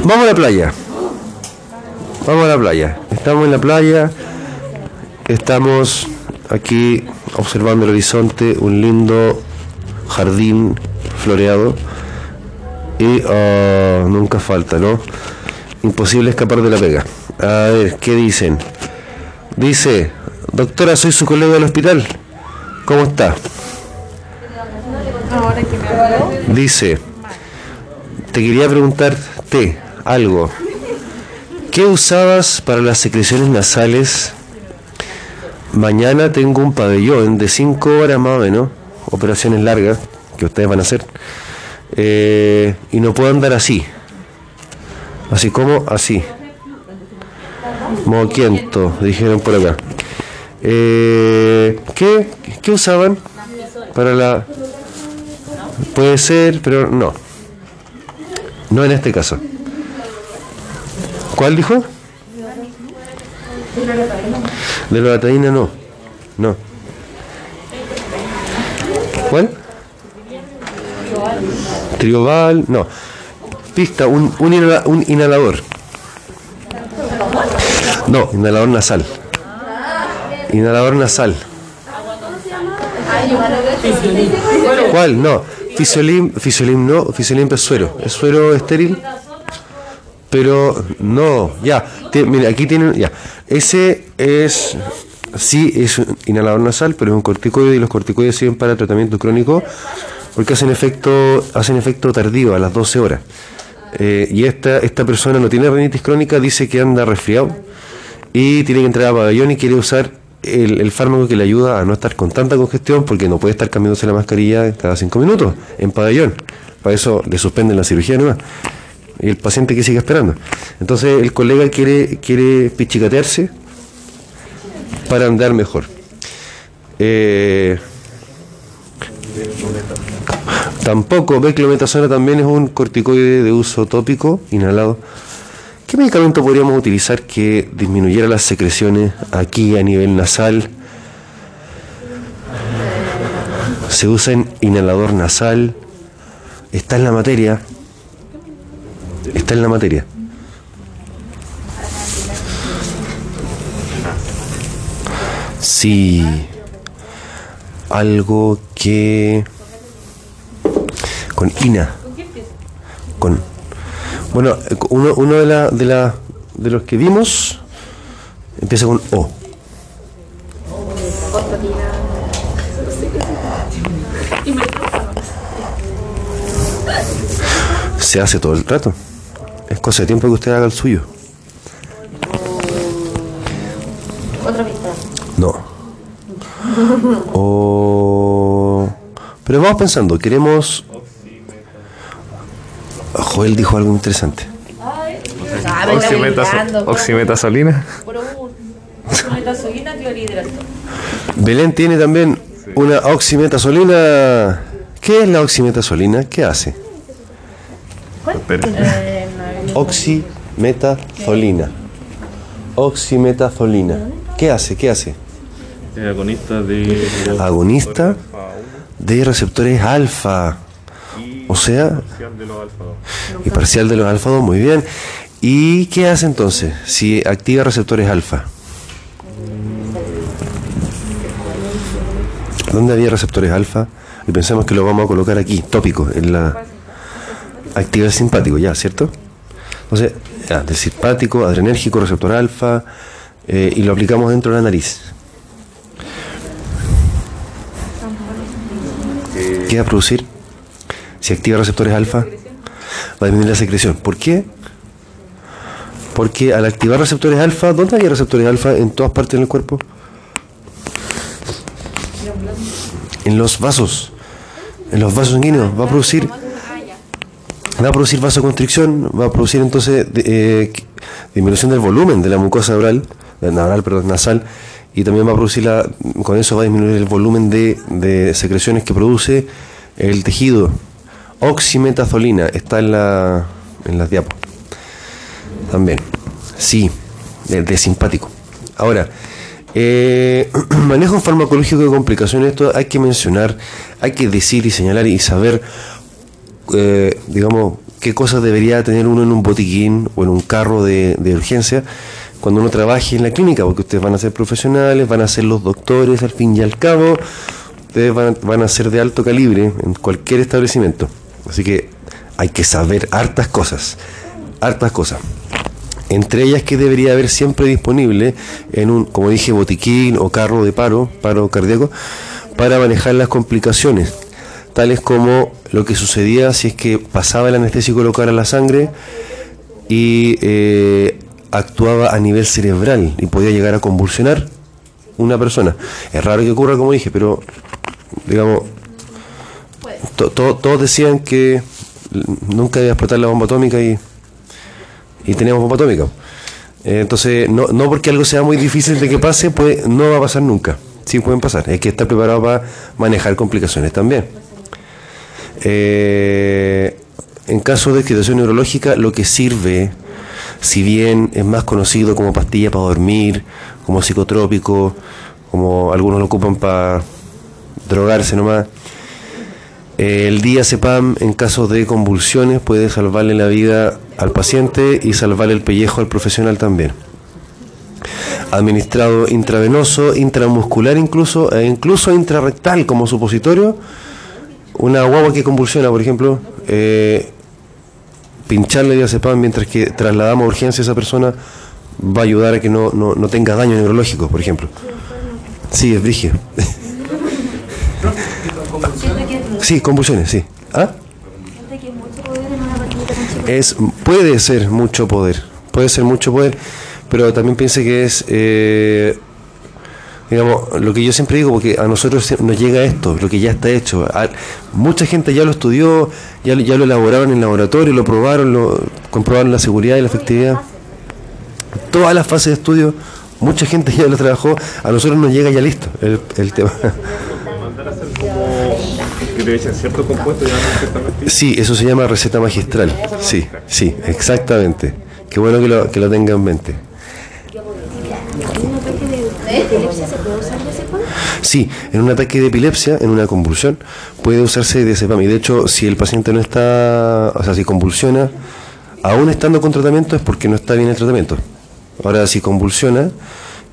Vamos 0.05 0.25
a 0.25 0.27
la 0.27 0.35
playa. 0.35 0.73
Vamos 2.27 2.45
a 2.45 2.49
la 2.49 2.59
playa. 2.59 2.99
Estamos 3.11 3.45
en 3.47 3.51
la 3.53 3.59
playa. 3.59 4.11
Estamos 5.29 6.09
aquí 6.49 7.05
observando 7.37 7.85
el 7.85 7.91
horizonte, 7.91 8.57
un 8.59 8.81
lindo 8.81 9.43
jardín 10.09 10.75
floreado. 11.19 11.75
Y 12.99 13.23
ah, 13.29 14.07
nunca 14.09 14.41
falta, 14.41 14.79
¿no? 14.79 14.99
Imposible 15.83 16.31
escapar 16.31 16.63
de 16.63 16.71
la 16.71 16.79
pega. 16.79 17.05
A 17.41 17.71
ver, 17.71 17.97
¿qué 17.97 18.15
dicen? 18.15 18.57
Dice, 19.55 20.11
doctora, 20.51 20.97
soy 20.97 21.13
su 21.13 21.27
colega 21.27 21.53
del 21.53 21.65
hospital. 21.65 22.07
¿Cómo 22.87 23.03
está? 23.03 23.35
Dice, 26.49 26.99
te 28.33 28.41
quería 28.41 28.67
preguntarte 28.67 29.79
algo. 30.07 30.51
¿Qué 31.71 31.85
usabas 31.85 32.63
para 32.63 32.81
las 32.81 32.97
secreciones 32.97 33.51
nasales? 33.51 34.33
Mañana 35.73 36.33
tengo 36.33 36.63
un 36.63 36.73
pabellón 36.73 37.39
de 37.39 37.49
5 37.49 37.99
horas 38.01 38.19
más 38.19 38.39
o 38.39 38.41
menos, 38.41 38.69
operaciones 39.11 39.61
largas 39.61 39.99
que 40.37 40.47
ustedes 40.47 40.69
van 40.69 40.79
a 40.79 40.83
hacer, 40.83 41.05
eh, 41.97 42.75
y 42.91 43.01
no 43.01 43.15
puedo 43.15 43.31
andar 43.31 43.53
así. 43.53 43.85
Así 45.31 45.51
como 45.51 45.85
así. 45.89 46.23
Moquiento, 48.07 48.97
dijeron 49.01 49.41
por 49.41 49.55
acá. 49.55 49.77
Eh, 50.63 51.79
¿qué, 51.95 52.31
¿Qué 52.63 52.71
usaban 52.71 53.19
para 53.95 54.15
la... 54.15 54.47
Puede 55.95 56.19
ser, 56.19 56.61
pero 56.63 56.89
no. 56.89 57.13
No 58.71 58.85
en 58.85 58.93
este 58.93 59.13
caso. 59.13 59.39
¿Cuál 61.37 61.57
dijo? 61.57 61.85
De 64.91 65.01
la 65.01 65.11
batallina 65.11 65.51
no. 65.51 65.69
No. 66.39 66.57
¿Cuál? 69.31 69.51
Trioval, 71.99 72.65
no. 72.69 72.87
Pista, 73.75 74.07
un, 74.07 74.33
un, 74.39 74.55
un 74.87 75.05
inhalador. 75.09 75.61
No, 78.07 78.31
inhalador 78.33 78.69
nasal. 78.69 79.05
Inhalador 80.53 80.95
nasal. 80.95 81.35
¿Cuál? 84.91 85.23
No. 85.23 85.43
Fisiolim, 85.77 86.33
fisiolim 86.33 86.87
no, 86.87 87.05
fisiolim 87.13 87.49
es 87.53 87.61
suero. 87.61 87.99
Es 88.03 88.13
suero 88.13 88.55
estéril. 88.55 89.01
Pero 90.31 90.85
no, 90.99 91.53
ya. 91.63 91.85
Ti- 92.11 92.25
mira, 92.25 92.49
aquí 92.49 92.67
tienen, 92.67 92.95
ya. 92.95 93.11
Ese 93.47 94.08
es, 94.19 94.77
sí, 95.37 95.73
es 95.77 95.99
un 95.99 96.19
inhalador 96.27 96.61
nasal, 96.61 96.95
pero 96.95 97.13
es 97.13 97.15
un 97.15 97.23
corticoide 97.23 97.77
y 97.77 97.79
los 97.79 97.89
corticoides 97.89 98.37
sirven 98.37 98.57
para 98.57 98.77
tratamiento 98.77 99.19
crónico 99.19 99.63
porque 100.35 100.53
hacen 100.53 100.71
efecto, 100.71 101.45
hacen 101.55 101.77
efecto 101.77 102.13
tardío 102.13 102.55
a 102.55 102.59
las 102.59 102.73
12 102.73 102.99
horas. 102.99 103.21
Eh, 103.99 104.29
y 104.31 104.45
esta, 104.45 104.79
esta 104.79 105.05
persona 105.05 105.39
no 105.39 105.49
tiene 105.49 105.71
rinitis 105.71 106.03
crónica, 106.03 106.39
dice 106.39 106.69
que 106.69 106.81
anda 106.81 107.05
resfriado 107.05 107.57
y 108.33 108.63
tiene 108.65 108.83
que 108.83 108.87
entrar 108.87 109.07
a 109.07 109.13
pabellón 109.15 109.51
y 109.51 109.57
quiere 109.57 109.75
usar 109.75 110.11
el, 110.43 110.81
el 110.81 110.93
fármaco 110.93 111.27
que 111.27 111.37
le 111.37 111.45
ayuda 111.45 111.81
a 111.81 111.85
no 111.85 111.95
estar 111.95 112.15
con 112.15 112.31
tanta 112.31 112.57
congestión 112.57 113.05
porque 113.05 113.29
no 113.29 113.39
puede 113.39 113.53
estar 113.53 113.71
cambiándose 113.71 114.07
la 114.07 114.13
mascarilla 114.13 114.73
cada 114.75 114.95
5 114.95 115.19
minutos 115.19 115.55
en 115.79 115.91
pabellón. 115.91 116.35
Para 116.83 116.95
eso 116.95 117.23
le 117.29 117.39
suspenden 117.39 117.77
la 117.77 117.85
cirugía 117.85 118.17
nueva. 118.19 118.37
Y 119.21 119.29
el 119.29 119.37
paciente 119.37 119.75
que 119.75 119.83
sigue 119.83 119.99
esperando. 119.99 120.35
Entonces 120.81 121.21
el 121.21 121.33
colega 121.33 121.69
quiere, 121.71 122.19
quiere 122.19 122.71
pichicatearse 122.71 123.51
para 125.09 125.27
andar 125.27 125.55
mejor. 125.55 125.85
Eh, 126.99 127.79
tampoco, 130.85 131.41
beclometasona 131.41 132.09
también 132.09 132.41
es 132.41 132.47
un 132.47 132.69
corticoide 132.69 133.43
de 133.43 133.53
uso 133.53 133.87
tópico, 133.87 134.41
inhalado. 134.51 134.99
¿Qué 135.87 135.97
medicamento 135.97 136.43
podríamos 136.43 136.77
utilizar 136.77 137.23
que 137.23 137.71
disminuyera 137.73 138.29
las 138.29 138.43
secreciones 138.43 139.13
aquí 139.33 139.79
a 139.79 139.83
nivel 139.83 140.17
nasal? 140.17 140.69
Se 143.89 144.07
usa 144.07 144.35
en 144.35 144.49
inhalador 144.61 145.15
nasal. 145.15 145.75
Está 146.73 146.97
en 146.97 147.05
la 147.05 147.13
materia. 147.13 147.63
Está 149.35 149.55
en 149.55 149.63
la 149.63 149.69
materia. 149.69 150.05
Sí. 155.69 156.25
Algo 157.91 158.59
que... 158.75 159.45
Con 161.35 161.53
INA. 161.63 161.95
Con... 163.19 163.39
Bueno, 164.33 164.57
uno, 164.89 165.13
uno 165.15 165.35
de, 165.35 165.45
la, 165.45 165.69
de, 165.69 165.85
la, 165.85 166.15
de 166.55 166.71
los 166.71 166.83
que 166.85 166.97
vimos 166.97 167.61
empieza 168.63 168.87
con 168.87 169.03
O. 169.13 169.29
Se 177.99 178.23
hace 178.23 178.41
todo 178.41 178.55
el 178.55 178.65
rato. 178.65 178.95
Es 179.69 179.79
cosa 179.81 180.03
de 180.03 180.07
tiempo 180.07 180.29
que 180.29 180.33
usted 180.33 180.51
haga 180.53 180.65
el 180.65 180.73
suyo. 180.73 181.18
No. 185.39 185.55
O... 187.33 188.89
Pero 189.45 189.61
vamos 189.63 189.79
pensando, 189.79 190.19
queremos... 190.19 190.85
Joel 193.15 193.57
dijo 193.57 193.77
algo 193.77 193.91
interesante. 193.93 194.47
Ah, 194.81 195.07
oximetazolina. 196.87 197.85
Oximetazolina, 199.11 199.97
clorhidrato. 199.97 200.51
Belén 201.37 201.73
tiene 201.75 201.97
también 201.97 202.39
una 202.75 202.99
oximetazolina. 202.99 204.63
¿Qué 205.01 205.23
es 205.23 205.29
la 205.29 205.41
oximetazolina? 205.41 206.25
¿Qué 206.25 206.45
hace? 206.45 206.75
Espera. 208.35 208.69
Oximetazolina. 209.75 211.71
Oximetazolina. 212.75 213.99
¿Qué 214.37 214.51
hace? 214.51 214.77
¿Qué 214.77 214.91
hace? 214.91 215.15
Es 215.99 216.05
agonista 216.05 216.63
de. 216.63 217.09
Agonista 217.41 218.15
de 219.01 219.25
receptores 219.25 219.83
alfa. 219.83 220.59
O 221.49 221.57
sea, 221.57 222.03
y 223.45 223.51
parcial 223.51 223.89
de 223.89 223.97
los 223.97 224.07
alfa 224.07 224.31
2, 224.31 224.43
muy 224.43 224.61
bien. 224.61 224.85
¿Y 225.41 225.87
qué 225.87 226.09
hace 226.09 226.27
entonces 226.27 226.73
si 226.85 227.21
activa 227.27 227.65
receptores 227.65 228.09
alfa? 228.09 228.45
¿Dónde 232.73 232.93
había 232.93 233.11
receptores 233.11 233.51
alfa? 233.51 233.89
Y 234.29 234.33
pensamos 234.33 234.67
que 234.67 234.75
lo 234.75 234.85
vamos 234.85 235.05
a 235.05 235.09
colocar 235.09 235.37
aquí, 235.37 235.65
tópico, 235.69 236.09
en 236.15 236.33
la 236.33 236.63
activa 237.75 238.11
simpático, 238.11 238.59
ya, 238.59 238.75
¿cierto? 238.75 239.11
Entonces, 239.85 240.13
ya, 240.49 240.63
del 240.63 240.77
simpático, 240.77 241.45
adrenérgico, 241.45 241.99
receptor 241.99 242.31
alfa, 242.31 242.85
eh, 243.49 243.73
y 243.75 243.83
lo 243.83 243.95
aplicamos 243.95 244.31
dentro 244.31 244.53
de 244.53 244.59
la 244.59 244.63
nariz. 244.63 245.01
¿Qué 249.69 249.77
va 249.77 249.83
a 249.83 249.85
producir? 249.85 250.25
Si 251.21 251.33
activa 251.33 251.59
receptores 251.59 251.93
alfa, 251.93 252.21
va 252.21 252.27
a 253.21 253.25
disminuir 253.27 253.49
la 253.51 253.55
secreción. 253.55 253.95
¿Por 253.95 254.17
qué? 254.17 254.45
Porque 256.15 256.55
al 256.55 256.65
activar 256.65 256.99
receptores 256.99 257.39
alfa, 257.39 257.73
¿dónde 257.73 257.97
hay 257.97 258.09
receptores 258.09 258.47
alfa 258.47 258.77
en 258.77 258.91
todas 258.91 259.13
partes 259.13 259.39
del 259.39 259.49
cuerpo? 259.49 259.79
En 263.25 263.39
los 263.39 263.61
vasos. 263.61 264.13
En 264.91 265.01
los 265.01 265.15
vasos 265.15 265.35
sanguíneos. 265.35 265.79
Va 265.79 265.85
a 265.85 265.89
producir 265.89 266.29
va 267.81 267.91
a 267.91 267.93
producir 267.93 268.19
vasoconstricción, 268.21 269.09
va 269.17 269.27
a 269.27 269.31
producir 269.33 269.61
entonces 269.61 270.13
de- 270.13 270.23
eh, 270.27 270.73
disminución 271.33 271.71
del 271.71 271.79
volumen 271.79 272.23
de 272.23 272.29
la 272.29 272.37
mucosa 272.37 272.77
oral, 272.77 273.05
eh, 273.41 273.47
oral, 273.47 273.85
perdón, 273.85 274.09
nasal, 274.09 274.43
y 274.95 275.05
también 275.05 275.27
va 275.27 275.33
a 275.33 275.35
producir 275.35 275.65
la, 275.65 275.89
con 276.23 276.39
eso 276.39 276.57
va 276.57 276.63
a 276.63 276.65
disminuir 276.65 276.97
el 276.97 277.05
volumen 277.05 277.51
de, 277.51 277.79
de 277.89 278.35
secreciones 278.35 278.85
que 278.85 278.95
produce 278.95 279.47
el 279.97 280.25
tejido. 280.25 280.71
Oximetazolina 281.41 282.47
está 282.47 282.81
en 282.81 282.91
la 282.91 283.47
en 283.85 283.99
las 283.99 284.11
diapos. 284.11 284.35
También. 285.71 285.99
Sí, 286.57 286.91
de, 287.49 287.77
simpático. 287.77 288.31
Ahora, 288.77 289.09
eh, 289.75 290.51
manejo 290.87 291.21
farmacológico 291.21 291.83
de 291.83 291.89
complicaciones, 291.89 292.51
esto 292.51 292.73
hay 292.75 292.87
que 292.87 292.99
mencionar, 292.99 293.57
hay 294.01 294.13
que 294.13 294.29
decir 294.29 294.67
y 294.67 294.71
señalar 294.71 295.07
y 295.07 295.19
saber 295.19 295.63
eh, 296.75 297.19
digamos, 297.29 297.79
qué 298.01 298.15
cosas 298.15 298.43
debería 298.43 298.83
tener 298.85 299.07
uno 299.07 299.23
en 299.23 299.33
un 299.33 299.43
botiquín 299.43 300.11
o 300.17 300.23
en 300.23 300.29
un 300.29 300.41
carro 300.41 300.85
de, 300.85 301.17
de 301.19 301.35
urgencia 301.35 301.85
cuando 302.41 302.61
uno 302.61 302.71
trabaje 302.71 303.17
en 303.17 303.23
la 303.23 303.31
clínica, 303.31 303.65
porque 303.65 303.83
ustedes 303.83 304.03
van 304.03 304.15
a 304.15 304.19
ser 304.19 304.33
profesionales, 304.33 305.09
van 305.09 305.21
a 305.21 305.29
ser 305.29 305.45
los 305.45 305.63
doctores 305.63 306.23
al 306.23 306.31
fin 306.31 306.57
y 306.57 306.61
al 306.61 306.77
cabo, 306.77 307.19
ustedes 307.87 308.13
van, 308.15 308.37
van 308.43 308.63
a 308.63 308.69
ser 308.69 308.91
de 308.91 309.01
alto 309.01 309.25
calibre 309.25 309.73
en 309.83 309.95
cualquier 309.95 310.41
establecimiento. 310.41 311.09
Así 311.49 311.65
que 311.65 311.91
hay 312.37 312.51
que 312.51 312.65
saber 312.65 313.09
hartas 313.11 313.49
cosas, 313.49 313.99
hartas 314.61 314.93
cosas. 314.93 315.19
Entre 316.11 316.43
ellas 316.43 316.63
que 316.63 316.77
debería 316.77 317.13
haber 317.13 317.29
siempre 317.29 317.67
disponible 317.67 318.35
en 318.73 318.91
un, 318.91 319.05
como 319.05 319.29
dije, 319.29 319.53
botiquín 319.53 320.17
o 320.19 320.31
carro 320.31 320.65
de 320.65 320.73
paro, 320.73 321.11
paro 321.21 321.49
cardíaco, 321.49 321.91
para 322.57 322.79
manejar 322.79 323.15
las 323.15 323.29
complicaciones, 323.29 324.15
tales 324.73 325.01
como 325.01 325.53
lo 325.71 325.85
que 325.85 325.95
sucedía 325.95 326.53
si 326.53 326.69
es 326.69 326.75
que 326.75 326.99
pasaba 326.99 327.49
el 327.49 327.57
anestésico 327.57 328.03
local 328.03 328.29
a 328.29 328.33
la 328.33 328.45
sangre 328.45 328.91
y 329.89 330.39
eh, 330.41 331.19
actuaba 331.51 332.11
a 332.15 332.19
nivel 332.21 332.45
cerebral 332.47 333.15
y 333.19 333.27
podía 333.27 333.51
llegar 333.51 333.75
a 333.75 333.81
convulsionar 333.81 334.47
una 335.17 335.39
persona. 335.39 335.75
Es 336.13 336.25
raro 336.25 336.43
que 336.43 336.51
ocurra, 336.51 336.77
como 336.77 336.93
dije, 336.93 337.11
pero 337.11 337.41
digamos, 338.27 338.63
to- 340.17 340.31
to- 340.31 340.57
todos 340.57 340.81
decían 340.81 341.21
que 341.21 341.63
nunca 342.49 342.81
iba 342.81 342.89
a 342.91 342.93
explotar 342.93 343.19
la 343.19 343.27
bomba 343.29 343.47
atómica 343.47 343.81
y 343.81 343.99
y 345.25 345.35
tenemos 345.35 345.61
bomba 345.61 345.77
atómica. 345.77 346.05
Eh, 346.85 347.01
entonces, 347.01 347.51
no, 347.51 347.67
no 347.69 347.89
porque 347.91 348.09
algo 348.11 348.25
sea 348.25 348.43
muy 348.43 348.57
difícil 348.57 348.99
de 348.99 349.09
que 349.11 349.19
pase, 349.19 349.51
pues 349.51 349.87
no 349.87 350.09
va 350.11 350.17
a 350.17 350.21
pasar 350.21 350.41
nunca. 350.43 350.79
Sí 351.05 351.21
pueden 351.21 351.41
pasar. 351.41 351.69
Hay 351.69 351.79
que 351.81 351.91
estar 351.91 352.07
preparado 352.07 352.41
para 352.43 352.63
manejar 352.97 353.37
complicaciones 353.37 353.93
también. 353.93 354.25
Eh, 355.65 356.97
en 357.47 357.61
caso 357.61 357.93
de 357.93 358.01
excitación 358.01 358.39
neurológica, 358.39 358.97
lo 358.97 359.13
que 359.13 359.25
sirve, 359.25 359.91
si 360.61 360.83
bien 360.83 361.31
es 361.35 361.45
más 361.45 361.65
conocido 361.65 362.15
como 362.15 362.33
pastilla 362.33 362.71
para 362.71 362.85
dormir, 362.85 363.45
como 363.87 364.03
psicotrópico, 364.03 364.95
como 365.51 365.93
algunos 365.93 366.19
lo 366.19 366.27
ocupan 366.27 366.57
para 366.57 367.03
drogarse 367.89 368.37
nomás, 368.37 368.67
eh, 369.99 370.29
El 370.29 370.41
diazepam 370.43 371.17
en 371.19 371.33
caso 371.33 371.67
de 371.67 371.85
convulsiones 371.85 372.61
puede 372.61 372.89
salvarle 372.89 373.35
la 373.35 373.49
vida 373.49 373.99
al 374.17 374.31
paciente 374.31 375.01
y 375.03 375.13
salvarle 375.13 375.55
el 375.55 375.63
pellejo 375.63 376.01
al 376.01 376.07
profesional 376.07 376.57
también. 376.57 376.93
Administrado 378.53 379.27
intravenoso, 379.29 380.15
intramuscular 380.15 380.97
incluso, 380.97 381.53
e 381.53 381.67
incluso 381.67 382.13
intrarrectal 382.13 382.87
como 382.87 383.09
supositorio. 383.09 383.77
Una 384.75 385.03
guagua 385.03 385.33
que 385.33 385.43
convulsiona, 385.43 385.91
por 385.91 386.01
ejemplo, 386.01 386.39
eh, 386.69 387.33
pincharle 388.49 388.97
diazepam 388.97 389.39
mientras 389.39 389.67
que 389.67 389.87
trasladamos 389.91 390.45
a 390.45 390.49
urgencia 390.49 390.81
a 390.81 390.85
esa 390.85 390.95
persona 390.95 391.35
va 392.03 392.23
a 392.23 392.25
ayudar 392.25 392.55
a 392.55 392.61
que 392.61 392.69
no, 392.69 392.91
no, 392.93 393.15
no 393.15 393.29
tenga 393.29 393.55
daño 393.55 393.77
neurológico, 393.77 394.29
por 394.29 394.41
ejemplo. 394.41 394.69
Sí, 395.71 395.95
es 395.95 396.03
brígido. 396.03 396.35
Sí, 399.61 399.81
convulsiones, 399.81 400.31
sí. 400.31 400.45
¿Ah? 400.73 400.93
Es, 403.47 403.77
puede 404.03 404.39
ser 404.39 404.69
mucho 404.69 405.09
poder, 405.09 405.43
puede 405.73 405.89
ser 405.89 406.05
mucho 406.05 406.33
poder, 406.33 406.57
pero 407.09 407.33
también 407.33 407.57
piense 407.57 407.83
que 407.83 408.05
es, 408.05 408.25
eh, 408.29 409.19
digamos, 410.31 410.81
lo 410.81 410.93
que 410.93 411.03
yo 411.05 411.13
siempre 411.13 411.39
digo, 411.39 411.51
porque 411.53 411.77
a 411.79 411.85
nosotros 411.89 412.35
nos 412.41 412.59
llega 412.59 412.83
esto, 412.85 413.17
lo 413.21 413.29
que 413.29 413.41
ya 413.41 413.51
está 413.53 413.69
hecho. 413.71 414.05
A- 414.13 414.29
mucha 414.73 415.07
gente 415.07 415.33
ya 415.35 415.45
lo 415.45 415.51
estudió, 415.51 416.11
ya, 416.45 416.55
lo- 416.55 416.61
ya 416.63 416.77
lo 416.77 416.85
elaboraron 416.85 417.33
en 417.33 417.41
laboratorio, 417.41 417.93
lo 417.95 418.05
probaron, 418.05 418.53
lo 418.53 418.79
comprobaron 419.11 419.51
la 419.53 419.59
seguridad 419.59 419.97
y 419.97 420.01
la 420.03 420.07
efectividad. 420.09 420.61
Todas 421.91 422.15
las 422.15 422.27
fases 422.27 422.47
de 422.47 422.53
estudio, 422.55 422.95
mucha 423.41 423.65
gente 423.67 423.93
ya 423.97 424.05
lo 424.07 424.17
trabajó, 424.17 424.55
a 424.83 424.91
nosotros 424.93 425.19
nos 425.19 425.33
llega 425.33 425.51
ya 425.51 425.61
listo 425.61 425.87
el, 426.03 426.21
el 426.37 426.53
tema. 426.53 426.73
Cierto 429.75 430.05
compuesto. 430.07 430.45
Sí, 431.27 431.55
eso 431.57 431.75
se 431.75 431.85
llama 431.85 432.07
receta 432.07 432.39
magistral. 432.41 432.93
Sí, 433.21 433.47
sí, 433.67 433.95
exactamente. 434.07 434.95
Qué 435.31 435.41
bueno 435.41 435.59
que 435.61 435.69
lo, 435.69 435.91
que 435.91 436.01
lo 436.01 436.11
tenga 436.11 436.35
en 436.35 436.45
mente. 436.45 436.75
Sí, 441.43 441.69
en 441.93 442.03
un 442.03 442.11
ataque 442.11 442.41
de 442.41 442.49
epilepsia, 442.49 442.99
en 443.01 443.11
una 443.11 443.27
convulsión, 443.27 443.79
puede 444.23 444.41
usarse 444.43 444.85
diazepam. 444.85 445.21
Y 445.23 445.27
de 445.27 445.37
hecho, 445.37 445.69
si 445.69 445.87
el 445.87 445.97
paciente 445.97 446.33
no 446.33 446.41
está, 446.41 447.33
o 447.35 447.43
sea, 447.43 447.55
si 447.55 447.65
convulsiona, 447.65 448.31
aún 449.03 449.29
estando 449.31 449.61
con 449.61 449.73
tratamiento 449.73 450.17
es 450.17 450.23
porque 450.23 450.49
no 450.49 450.57
está 450.57 450.75
bien 450.75 450.89
el 450.89 450.97
tratamiento. 450.97 451.37
Ahora, 452.05 452.27
si 452.27 452.41
convulsiona 452.41 453.11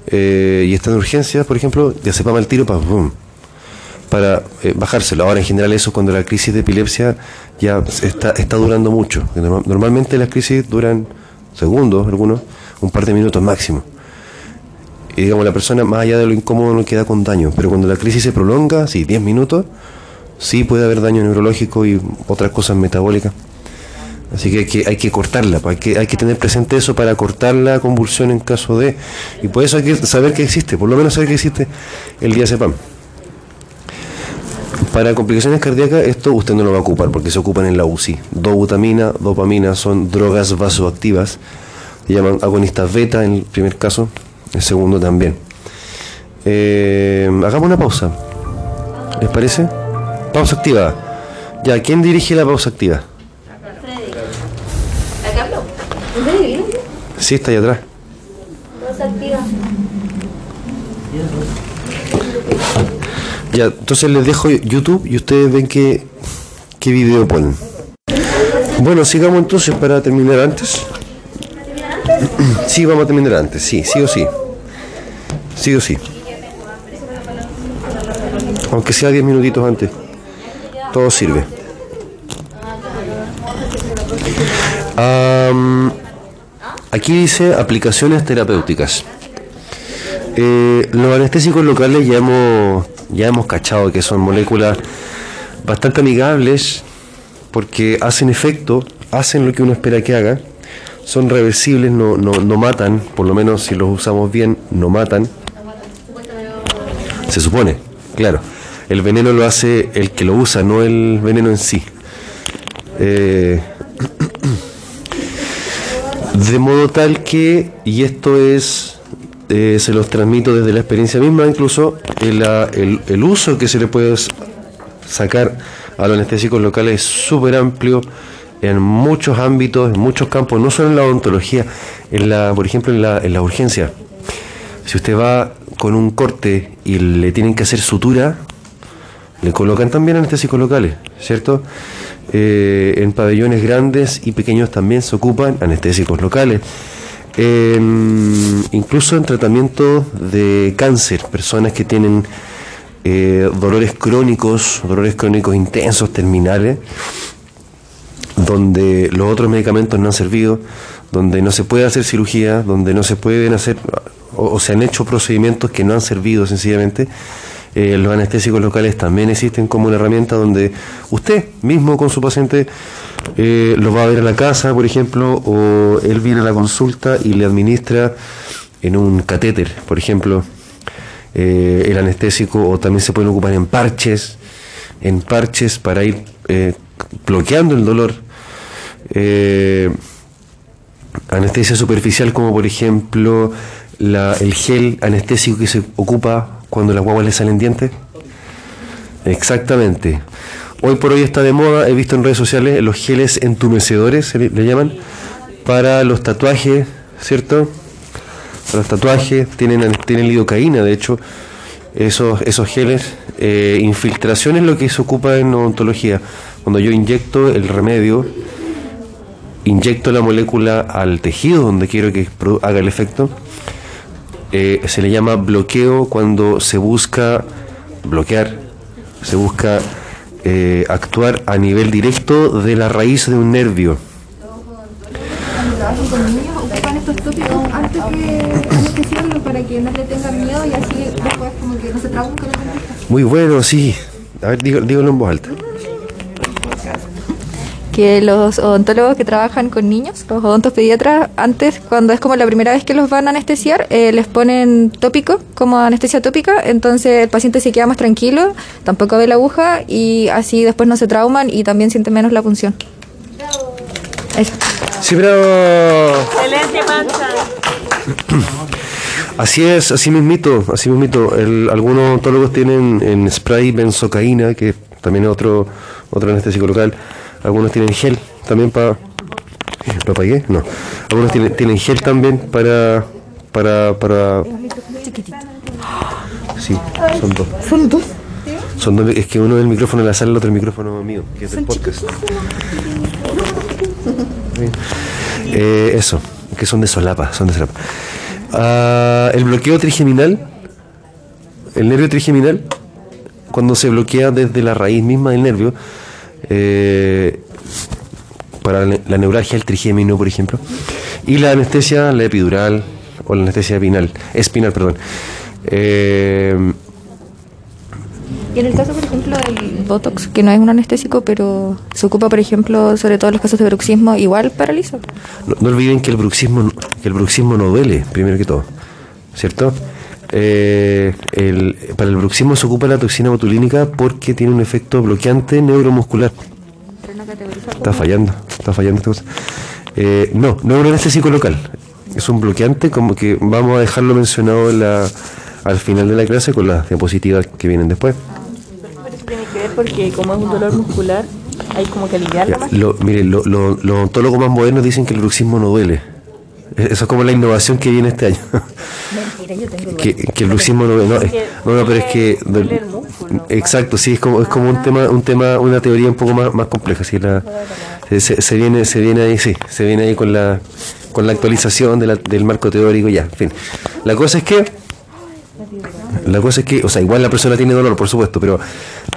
eh, 0.07 0.65
y 0.67 0.73
está 0.73 0.91
en 0.91 0.97
urgencias, 0.97 1.45
por 1.45 1.57
ejemplo, 1.57 1.91
diazepam 1.91 2.35
al 2.35 2.47
tiro 2.47 2.65
para 2.65 2.79
para 4.09 4.43
eh, 4.63 4.73
bajárselo. 4.75 5.23
Ahora, 5.23 5.39
en 5.39 5.45
general, 5.45 5.73
eso 5.73 5.91
cuando 5.91 6.11
la 6.11 6.23
crisis 6.23 6.53
de 6.53 6.59
epilepsia 6.59 7.17
ya 7.59 7.83
está, 8.03 8.31
está 8.31 8.55
durando 8.55 8.91
mucho. 8.91 9.23
Norma- 9.35 9.63
Normalmente 9.65 10.17
las 10.17 10.29
crisis 10.29 10.69
duran 10.69 11.07
segundos, 11.53 12.05
algunos, 12.07 12.41
un 12.81 12.91
par 12.91 13.05
de 13.05 13.13
minutos 13.13 13.41
máximo. 13.41 13.83
Y 15.15 15.21
digamos, 15.21 15.45
la 15.45 15.53
persona, 15.53 15.83
más 15.85 16.01
allá 16.01 16.17
de 16.17 16.25
lo 16.25 16.33
incómodo, 16.33 16.73
no 16.73 16.83
queda 16.83 17.05
con 17.05 17.23
daño. 17.23 17.51
Pero 17.55 17.69
cuando 17.69 17.87
la 17.87 17.95
crisis 17.95 18.23
se 18.23 18.31
prolonga, 18.31 18.87
sí, 18.87 19.05
10 19.05 19.21
minutos, 19.21 19.65
sí 20.37 20.63
puede 20.63 20.85
haber 20.85 21.01
daño 21.01 21.23
neurológico 21.23 21.85
y 21.85 22.01
otras 22.27 22.51
cosas 22.51 22.75
metabólicas. 22.75 23.31
Así 24.33 24.51
que 24.51 24.59
hay 24.59 24.65
que, 24.65 24.83
hay 24.87 24.97
que 24.97 25.11
cortarla, 25.11 25.59
pues, 25.59 25.75
hay 25.75 25.79
que, 25.79 25.99
hay 25.99 26.07
que 26.07 26.17
tener 26.17 26.37
presente 26.37 26.75
eso 26.75 26.95
para 26.95 27.15
cortar 27.15 27.55
la 27.55 27.79
convulsión 27.79 28.31
en 28.31 28.39
caso 28.39 28.77
de... 28.77 28.97
Y 29.41 29.47
por 29.47 29.63
eso 29.63 29.77
hay 29.77 29.83
que 29.83 29.95
saber 29.95 30.33
que 30.33 30.43
existe, 30.43 30.77
por 30.77 30.89
lo 30.89 30.97
menos 30.97 31.13
saber 31.13 31.29
que 31.29 31.35
existe 31.35 31.67
el 32.19 32.33
diazepam. 32.33 32.73
Para 34.91 35.13
complicaciones 35.13 35.61
cardíacas, 35.61 36.05
esto 36.05 36.33
usted 36.33 36.53
no 36.53 36.63
lo 36.63 36.71
va 36.71 36.79
a 36.79 36.81
ocupar 36.81 37.11
porque 37.11 37.31
se 37.31 37.39
ocupan 37.39 37.65
en 37.65 37.77
la 37.77 37.85
UCI. 37.85 38.17
Dobutamina, 38.31 39.13
dopamina 39.19 39.75
son 39.75 40.09
drogas 40.09 40.57
vasoactivas. 40.57 41.37
Se 42.07 42.13
llaman 42.13 42.39
agonistas 42.41 42.91
beta 42.91 43.23
en 43.23 43.35
el 43.35 43.41
primer 43.43 43.77
caso, 43.77 44.09
el 44.55 44.61
segundo 44.61 44.99
también. 44.99 45.35
Eh, 46.45 47.29
hagamos 47.43 47.65
una 47.67 47.77
pausa. 47.77 48.11
¿Les 49.21 49.29
parece? 49.29 49.67
Pausa 50.33 50.55
activa. 50.55 50.93
Ya, 51.63 51.81
¿quién 51.81 52.01
dirige 52.01 52.35
la 52.35 52.45
pausa 52.45 52.69
activa? 52.69 53.01
Sí, 57.17 57.35
está 57.35 57.51
ahí 57.51 57.57
atrás. 57.57 57.79
Ya, 63.53 63.65
entonces 63.65 64.09
les 64.09 64.25
dejo 64.25 64.49
YouTube 64.49 65.05
y 65.05 65.15
ustedes 65.15 65.51
ven 65.51 65.67
qué, 65.67 66.05
qué 66.79 66.91
video 66.91 67.27
ponen. 67.27 67.55
Bueno, 68.79 69.05
sigamos 69.05 69.39
entonces 69.39 69.73
para 69.75 70.01
terminar 70.01 70.39
antes. 70.39 70.85
Sí, 72.67 72.85
vamos 72.85 73.05
a 73.05 73.07
terminar 73.07 73.33
antes, 73.35 73.63
sí, 73.63 73.83
sí 73.83 74.01
o 74.01 74.07
sí. 74.07 74.25
Sí 75.55 75.75
o 75.75 75.81
sí. 75.81 75.97
Aunque 78.71 78.93
sea 78.93 79.09
10 79.09 79.23
minutitos 79.23 79.65
antes. 79.67 79.89
Todo 80.93 81.09
sirve. 81.09 81.43
Am, 84.97 85.91
aquí 86.91 87.13
dice 87.13 87.53
aplicaciones 87.53 88.23
terapéuticas. 88.23 89.03
Eh, 90.37 90.89
los 90.91 91.15
anestésicos 91.15 91.63
locales 91.63 92.07
ya 92.07 92.17
hemos, 92.17 92.85
ya 93.09 93.27
hemos 93.27 93.45
cachado 93.45 93.91
que 93.91 94.01
son 94.01 94.19
moléculas 94.19 94.77
bastante 95.65 96.01
amigables 96.01 96.83
porque 97.51 97.97
hacen 98.01 98.29
efecto, 98.29 98.83
hacen 99.11 99.45
lo 99.45 99.53
que 99.53 99.63
uno 99.63 99.71
espera 99.71 100.01
que 100.01 100.15
haga, 100.15 100.39
son 101.05 101.29
reversibles, 101.29 101.91
no, 101.91 102.17
no, 102.17 102.33
no 102.33 102.57
matan, 102.57 102.99
por 102.99 103.27
lo 103.27 103.33
menos 103.33 103.63
si 103.63 103.75
los 103.75 103.89
usamos 103.89 104.31
bien, 104.31 104.57
no 104.71 104.89
matan. 104.89 105.29
Se 107.29 107.39
supone, 107.41 107.77
claro. 108.15 108.39
El 108.89 109.01
veneno 109.01 109.33
lo 109.33 109.45
hace 109.45 109.89
el 109.95 110.11
que 110.11 110.25
lo 110.25 110.33
usa, 110.35 110.63
no 110.63 110.83
el 110.83 111.19
veneno 111.21 111.49
en 111.49 111.57
sí. 111.57 111.83
Eh, 112.99 113.59
de 116.51 116.59
modo 116.59 116.89
tal 116.89 117.23
que, 117.23 117.71
y 117.83 118.03
esto 118.03 118.37
es, 118.37 118.97
eh, 119.49 119.77
se 119.79 119.93
los 119.93 120.07
transmito 120.09 120.55
desde 120.55 120.71
la 120.73 120.79
experiencia 120.81 121.19
misma, 121.19 121.45
incluso 121.47 121.97
el, 122.21 122.43
ah, 122.43 122.69
el- 122.73 123.23
uso 123.23 123.57
que 123.57 123.67
se 123.67 123.79
le 123.79 123.87
puede 123.87 124.15
sacar 125.07 125.57
a 125.97 126.07
los 126.07 126.15
anestésicos 126.17 126.61
locales 126.61 126.95
es 127.01 127.03
súper 127.07 127.55
amplio 127.55 128.01
en 128.61 128.79
muchos 128.79 129.39
ámbitos, 129.39 129.93
en 129.93 129.99
muchos 129.99 130.27
campos, 130.27 130.59
no 130.59 130.69
solo 130.71 130.89
en 130.89 130.95
la 130.95 131.03
odontología, 131.03 131.65
en 132.11 132.29
la, 132.29 132.53
por 132.55 132.65
ejemplo 132.65 132.93
en 132.93 133.01
la, 133.01 133.17
en 133.19 133.33
la 133.33 133.41
urgencia. 133.41 133.91
Si 134.85 134.97
usted 134.97 135.17
va 135.17 135.53
con 135.85 135.93
un 135.93 136.09
corte 136.09 136.71
y 136.83 136.97
le 136.97 137.31
tienen 137.31 137.53
que 137.53 137.61
hacer 137.61 137.79
sutura, 137.79 138.37
le 139.43 139.51
colocan 139.51 139.91
también 139.91 140.17
anestésicos 140.17 140.59
locales, 140.59 140.95
¿cierto? 141.19 141.61
Eh, 142.33 142.95
en 143.03 143.11
pabellones 143.11 143.61
grandes 143.61 144.25
y 144.25 144.31
pequeños 144.31 144.71
también 144.71 145.03
se 145.03 145.15
ocupan 145.15 145.57
anestésicos 145.61 146.19
locales. 146.19 146.61
En- 147.37 148.63
incluso 148.71 149.15
en 149.15 149.25
tratamiento 149.25 150.03
de 150.19 150.73
cáncer, 150.75 151.23
personas 151.31 151.71
que 151.73 151.85
tienen 151.85 152.23
eh, 153.03 153.47
dolores 153.59 153.93
crónicos, 153.93 154.81
dolores 154.87 155.13
crónicos 155.13 155.53
intensos, 155.53 156.11
terminales, 156.11 156.79
donde 158.37 159.09
los 159.11 159.31
otros 159.31 159.49
medicamentos 159.49 159.99
no 159.99 160.07
han 160.07 160.13
servido, 160.13 160.59
donde 161.11 161.43
no 161.43 161.51
se 161.51 161.63
puede 161.63 161.85
hacer 161.85 162.03
cirugía, 162.03 162.63
donde 162.63 162.95
no 162.95 163.03
se 163.03 163.15
pueden 163.15 163.53
hacer, 163.53 163.77
o, 164.35 164.59
se 164.59 164.73
han 164.73 164.81
hecho 164.81 165.05
procedimientos 165.05 165.71
que 165.71 165.83
no 165.83 165.93
han 165.93 166.01
servido 166.01 166.45
sencillamente. 166.45 167.07
Eh, 167.75 167.97
los 167.97 168.13
anestésicos 168.13 168.61
locales 168.61 168.97
también 168.97 169.29
existen 169.29 169.67
como 169.67 169.87
una 169.87 169.97
herramienta 169.97 170.37
donde 170.37 170.71
usted 171.11 171.45
mismo 171.61 171.97
con 171.97 172.09
su 172.09 172.21
paciente 172.21 172.67
eh, 173.37 173.75
lo 173.77 173.93
va 173.93 174.03
a 174.03 174.05
ver 174.07 174.19
a 174.19 174.21
la 174.21 174.35
casa, 174.35 174.73
por 174.73 174.85
ejemplo, 174.85 175.33
o 175.45 175.99
él 176.01 176.19
viene 176.19 176.41
a 176.41 176.43
la 176.43 176.53
consulta 176.53 177.17
y 177.21 177.33
le 177.33 177.45
administra 177.45 178.13
en 178.81 178.95
un 178.95 179.21
catéter, 179.21 179.71
por 179.87 179.97
ejemplo, 179.97 180.43
eh, 181.33 181.85
el 181.87 181.97
anestésico, 181.97 182.69
o 182.69 182.79
también 182.79 183.01
se 183.01 183.13
pueden 183.13 183.31
ocupar 183.31 183.53
en 183.53 183.65
parches, 183.65 184.37
en 185.01 185.21
parches 185.21 185.79
para 185.79 186.03
ir 186.03 186.23
eh, 186.47 186.73
bloqueando 187.25 187.75
el 187.75 187.83
dolor. 187.83 188.13
Anestesia 191.29 191.75
superficial 191.75 192.33
como 192.33 192.51
por 192.51 192.65
ejemplo 192.65 193.51
la- 193.99 194.33
el 194.39 194.53
gel 194.53 194.97
anestésico 195.01 195.57
que 195.57 195.67
se 195.67 195.81
ocupa 195.95 196.59
cuando 196.69 196.93
las 196.93 197.03
guaguas 197.03 197.25
le 197.25 197.31
salen 197.31 197.57
dientes. 197.57 197.91
Exactamente. 199.25 200.21
Hoy 200.81 200.95
por 200.95 201.13
hoy 201.13 201.21
está 201.21 201.41
de 201.41 201.53
moda, 201.53 201.87
he 201.89 201.93
visto 201.93 202.15
en 202.15 202.23
redes 202.23 202.37
sociales 202.37 202.81
los 202.81 202.95
geles 202.95 203.39
entumecedores, 203.41 204.27
se 204.27 204.37
le, 204.37 204.49
llaman, 204.65 204.93
para 205.65 206.03
los 206.03 206.21
tatuajes, 206.21 206.85
¿cierto? 207.19 207.69
Para 208.67 208.79
los 208.79 208.87
tatuajes, 208.87 209.47
tienen, 209.57 209.91
tienen 210.05 210.27
lidocaína, 210.27 210.83
de 210.83 210.91
hecho, 210.93 211.19
esos, 211.95 212.41
esos 212.41 212.67
geles. 212.67 213.13
Eh, 213.37 213.79
infiltración 213.81 214.57
es 214.57 214.63
lo 214.63 214.77
que 214.77 214.89
se 214.89 215.01
ocupa 215.01 215.37
en 215.37 215.53
odontología. 215.53 216.21
Cuando 216.63 216.79
yo 216.79 216.91
inyecto 216.91 217.49
el 217.49 217.67
remedio, 217.67 218.25
inyecto 219.63 220.11
la 220.11 220.21
molécula 220.21 220.81
al 220.81 221.19
tejido 221.21 221.63
donde 221.63 221.87
quiero 221.87 222.11
que 222.13 222.27
haga 222.61 222.79
el 222.79 222.87
efecto. 222.87 223.29
Eh, 224.51 224.81
se 224.87 225.01
le 225.01 225.09
llama 225.09 225.35
bloqueo 225.35 226.05
cuando 226.07 226.59
se 226.59 226.77
busca 226.77 227.43
bloquear, 228.07 228.53
se 229.21 229.35
busca 229.35 229.79
eh, 230.43 230.85
actuar 230.89 231.41
a 231.45 231.57
nivel 231.57 231.91
directo 231.91 232.61
de 232.61 232.75
la 232.75 232.87
raíz 232.87 233.27
de 233.27 233.35
un 233.35 233.51
nervio. 233.51 233.97
Muy 243.09 243.23
bueno, 243.23 243.61
sí. 243.63 243.95
A 244.41 244.49
ver, 244.49 244.61
digo- 244.61 244.81
dígalo 244.81 245.09
en 245.09 245.17
voz 245.17 245.29
alta. 245.31 245.49
Que 247.95 248.19
los 248.19 248.59
odontólogos 248.59 249.15
que 249.15 249.23
trabajan 249.23 249.69
con 249.69 249.87
niños, 249.87 250.25
los 250.27 250.43
odontopediatras, 250.43 251.29
antes, 251.37 251.79
cuando 251.79 252.11
es 252.11 252.19
como 252.19 252.35
la 252.35 252.45
primera 252.45 252.73
vez 252.73 252.83
que 252.83 252.93
los 252.93 253.09
van 253.09 253.27
a 253.27 253.29
anestesiar, 253.29 253.87
eh, 253.89 254.11
les 254.11 254.27
ponen 254.27 254.91
tópico, 254.91 255.39
como 255.53 255.77
anestesia 255.77 256.21
tópica, 256.21 256.61
entonces 256.61 257.23
el 257.23 257.29
paciente 257.29 257.61
se 257.61 257.71
queda 257.71 257.87
más 257.87 257.95
tranquilo, 257.95 258.53
tampoco 258.83 259.17
ve 259.17 259.27
la 259.27 259.35
aguja 259.35 259.83
y 259.87 260.27
así 260.27 260.65
después 260.65 260.89
no 260.89 260.97
se 260.97 261.07
trauman 261.07 261.49
y 261.49 261.63
también 261.63 261.89
siente 261.89 262.11
menos 262.11 262.33
la 262.33 262.41
punción. 262.41 262.75
Eso. 264.37 264.51
Sí, 264.99 265.15
bravo. 265.15 266.15
Excelente, 266.33 266.79
Panza. 266.85 267.29
Así 269.37 269.65
es, 269.65 269.91
así 269.91 270.11
mismito, 270.11 270.63
así 270.71 270.89
mismito. 270.89 271.35
El, 271.35 271.69
algunos 271.69 272.07
odontólogos 272.07 272.53
tienen 272.53 273.01
en 273.03 273.29
spray 273.29 273.71
benzocaína, 273.71 274.53
que 274.53 274.73
también 275.01 275.25
es 275.25 275.29
otro, 275.29 275.67
otro 276.09 276.31
anestésico 276.31 276.65
local. 276.67 276.93
Algunos 277.45 277.71
tienen 277.71 277.93
gel 277.93 278.17
también 278.47 278.71
para... 278.71 278.97
¿Lo 280.05 280.11
apagué? 280.11 280.43
No. 280.47 280.63
Algunos 281.11 281.31
tienen, 281.31 281.55
tienen 281.55 281.77
gel 281.77 282.01
también 282.01 282.39
para... 282.39 283.05
para, 283.51 283.97
para... 283.99 284.43
Sí, 286.59 286.75
son 287.19 287.29
dos. 287.33 287.47
¿Son 287.69 287.87
dos? 287.89 288.01
Son 288.77 288.95
dos, 288.95 289.09
es 289.09 289.27
que 289.27 289.39
uno 289.39 289.57
es 289.57 289.61
el 289.61 289.67
micrófono 289.67 290.03
de 290.03 290.07
la 290.07 290.13
sala, 290.13 290.31
el 290.31 290.37
otro 290.37 290.47
el 290.49 290.53
micrófono 290.53 291.03
mío, 291.03 291.23
que 291.39 291.45
es 291.45 291.51
del 291.51 291.63
podcast. 291.65 292.03
Eh, 295.47 295.93
eso, 295.95 296.19
que 296.57 296.65
son 296.65 296.81
de 296.81 296.87
solapa, 296.87 297.31
son 297.33 297.47
de 297.47 297.53
solapa. 297.53 297.73
Ah, 298.51 299.31
el 299.33 299.45
bloqueo 299.45 299.79
trigeminal, 299.79 300.47
el 301.75 301.89
nervio 301.89 302.09
trigeminal, 302.09 302.63
cuando 303.51 303.75
se 303.75 303.89
bloquea 303.89 304.31
desde 304.31 304.61
la 304.61 304.73
raíz 304.73 305.03
misma 305.03 305.31
del 305.31 305.43
nervio, 305.43 305.73
eh, 306.49 307.39
para 308.63 308.85
la 308.85 309.17
neuralgia, 309.17 309.55
el 309.55 309.65
trigémino, 309.65 310.17
por 310.17 310.27
ejemplo, 310.27 310.59
y 311.27 311.37
la 311.37 311.51
anestesia, 311.51 312.11
la 312.11 312.23
epidural, 312.23 312.83
o 313.25 313.35
la 313.35 313.43
anestesia 313.43 313.75
espinal, 313.77 314.11
espinal, 314.33 314.71
perdón. 314.71 314.95
Eh, 315.67 316.73
Y 318.55 318.59
en 318.59 318.65
el 318.67 318.73
caso, 318.73 318.93
por 318.93 319.03
ejemplo, 319.03 319.37
del 319.37 319.83
Botox, 319.87 320.27
que 320.27 320.41
no 320.41 320.51
es 320.51 320.59
un 320.59 320.69
anestésico, 320.69 321.21
pero 321.21 321.77
se 321.93 322.05
ocupa, 322.05 322.29
por 322.29 322.39
ejemplo, 322.39 322.95
sobre 322.97 323.17
todo 323.17 323.29
en 323.29 323.33
los 323.33 323.41
casos 323.41 323.59
de 323.59 323.65
bruxismo, 323.65 324.15
igual 324.15 324.51
paraliza. 324.51 324.97
No, 325.45 325.55
no 325.59 325.69
olviden 325.69 325.99
que 325.99 326.11
el 326.11 326.17
bruxismo 326.17 326.71
que 327.01 327.09
el 327.09 327.13
bruxismo 327.13 327.57
no 327.57 327.65
duele, 327.69 328.05
primero 328.13 328.37
que 328.37 328.45
todo, 328.45 328.63
¿cierto? 329.35 329.73
Eh, 330.37 331.13
el- 331.31 331.77
para 331.95 332.09
el 332.09 332.17
bruxismo 332.17 332.57
se 332.57 332.65
ocupa 332.65 332.87
la 332.87 332.97
toxina 332.97 333.29
botulínica 333.29 333.85
porque 333.85 334.33
tiene 334.33 334.53
un 334.53 334.59
efecto 334.59 335.01
bloqueante 335.01 335.61
neuromuscular. 335.61 336.29
Está 337.71 337.93
fallando, 337.93 338.33
está 338.49 338.73
fallando 338.73 338.97
esta 338.99 339.11
cosa. 339.11 339.23
Eh, 339.95 340.31
no, 340.33 340.57
no 340.63 340.75
es 340.75 340.81
un 340.81 340.87
anestésico 340.87 341.29
local. 341.29 341.57
Es 342.15 342.27
un 342.27 342.41
bloqueante, 342.41 342.89
como 342.91 343.15
que 343.15 343.37
vamos 343.39 343.77
a 343.77 343.79
dejarlo 343.79 344.13
mencionado 344.13 344.69
en 344.69 344.81
la- 344.81 345.07
al 345.63 345.77
final 345.79 346.09
de 346.09 346.15
la 346.15 346.25
clase 346.25 346.53
con 346.53 346.67
las 346.67 346.89
diapositivas 346.89 347.47
que 347.47 347.69
vienen 347.69 347.87
después. 347.87 348.13
Pero 348.81 349.15
eso 349.15 349.25
tiene 349.25 349.43
que 349.53 349.59
ver 349.59 349.71
porque 349.71 350.11
como 350.11 350.33
es 350.33 350.39
un 350.39 350.49
dolor 350.49 350.73
muscular, 350.75 351.23
hay 351.75 351.85
como 351.85 352.09
que 352.09 352.17
aliviarlo 352.17 352.57
lo, 352.71 352.93
mire, 353.05 353.23
lo- 353.23 353.43
lo- 353.45 353.77
los 353.81 353.95
odontólogos 353.97 354.37
más 354.39 354.49
modernos 354.49 354.83
dicen 354.83 355.05
que 355.05 355.13
el 355.13 355.21
bruxismo 355.21 355.59
no 355.59 355.69
duele. 355.69 356.01
E- 356.77 356.87
Eso 356.91 357.05
es 357.05 357.07
como 357.07 357.23
la 357.23 357.31
innovación 357.31 357.77
que 357.77 357.89
viene 357.91 358.09
este 358.09 358.27
año. 358.27 358.37
que, 359.97 360.15
que 360.15 360.43
el 360.43 360.49
bruxismo 360.49 360.85
no. 360.85 360.97
No, 360.97 361.21
eh, 361.21 361.45
no, 361.65 361.73
no, 361.75 361.85
pero 361.85 361.99
es 361.99 362.05
que... 362.05 362.37
Exacto, 363.49 363.97
sí, 363.97 364.13
es 364.13 364.19
como, 364.19 364.41
es 364.41 364.47
como 364.47 364.69
un 364.69 364.81
tema, 364.81 365.09
un 365.09 365.21
tema, 365.21 365.59
una 365.59 365.79
teoría 365.81 366.07
un 366.07 366.15
poco 366.15 366.33
más, 366.33 366.53
más 366.53 366.67
compleja. 366.67 367.03
Sí, 367.03 367.19
la, 367.19 367.43
se, 368.09 368.19
se- 368.19 368.41
se 368.41 368.55
viene, 368.55 368.85
se 368.85 368.99
viene 368.99 369.21
ahí, 369.21 369.37
sí, 369.37 369.53
se 369.69 369.85
viene 369.85 370.03
ahí 370.03 370.15
con 370.15 370.31
la, 370.33 370.59
con 371.11 371.25
la 371.27 371.33
actualización 371.33 371.99
de 371.99 372.07
la- 372.07 372.15
del 372.15 372.43
marco 372.43 372.69
teórico, 372.69 373.09
ya, 373.09 373.21
en 373.23 373.31
fin. 373.31 373.51
La 374.03 374.15
cosa 374.15 374.39
es 374.39 374.43
que 374.43 374.65
la 376.25 376.41
cosa 376.41 376.61
es 376.61 376.65
que, 376.65 376.81
o 376.83 376.89
sea, 376.89 377.01
igual 377.01 377.21
la 377.21 377.29
persona 377.29 377.55
tiene 377.55 377.73
dolor, 377.73 377.95
por 377.95 378.07
supuesto, 378.07 378.39
pero, 378.39 378.59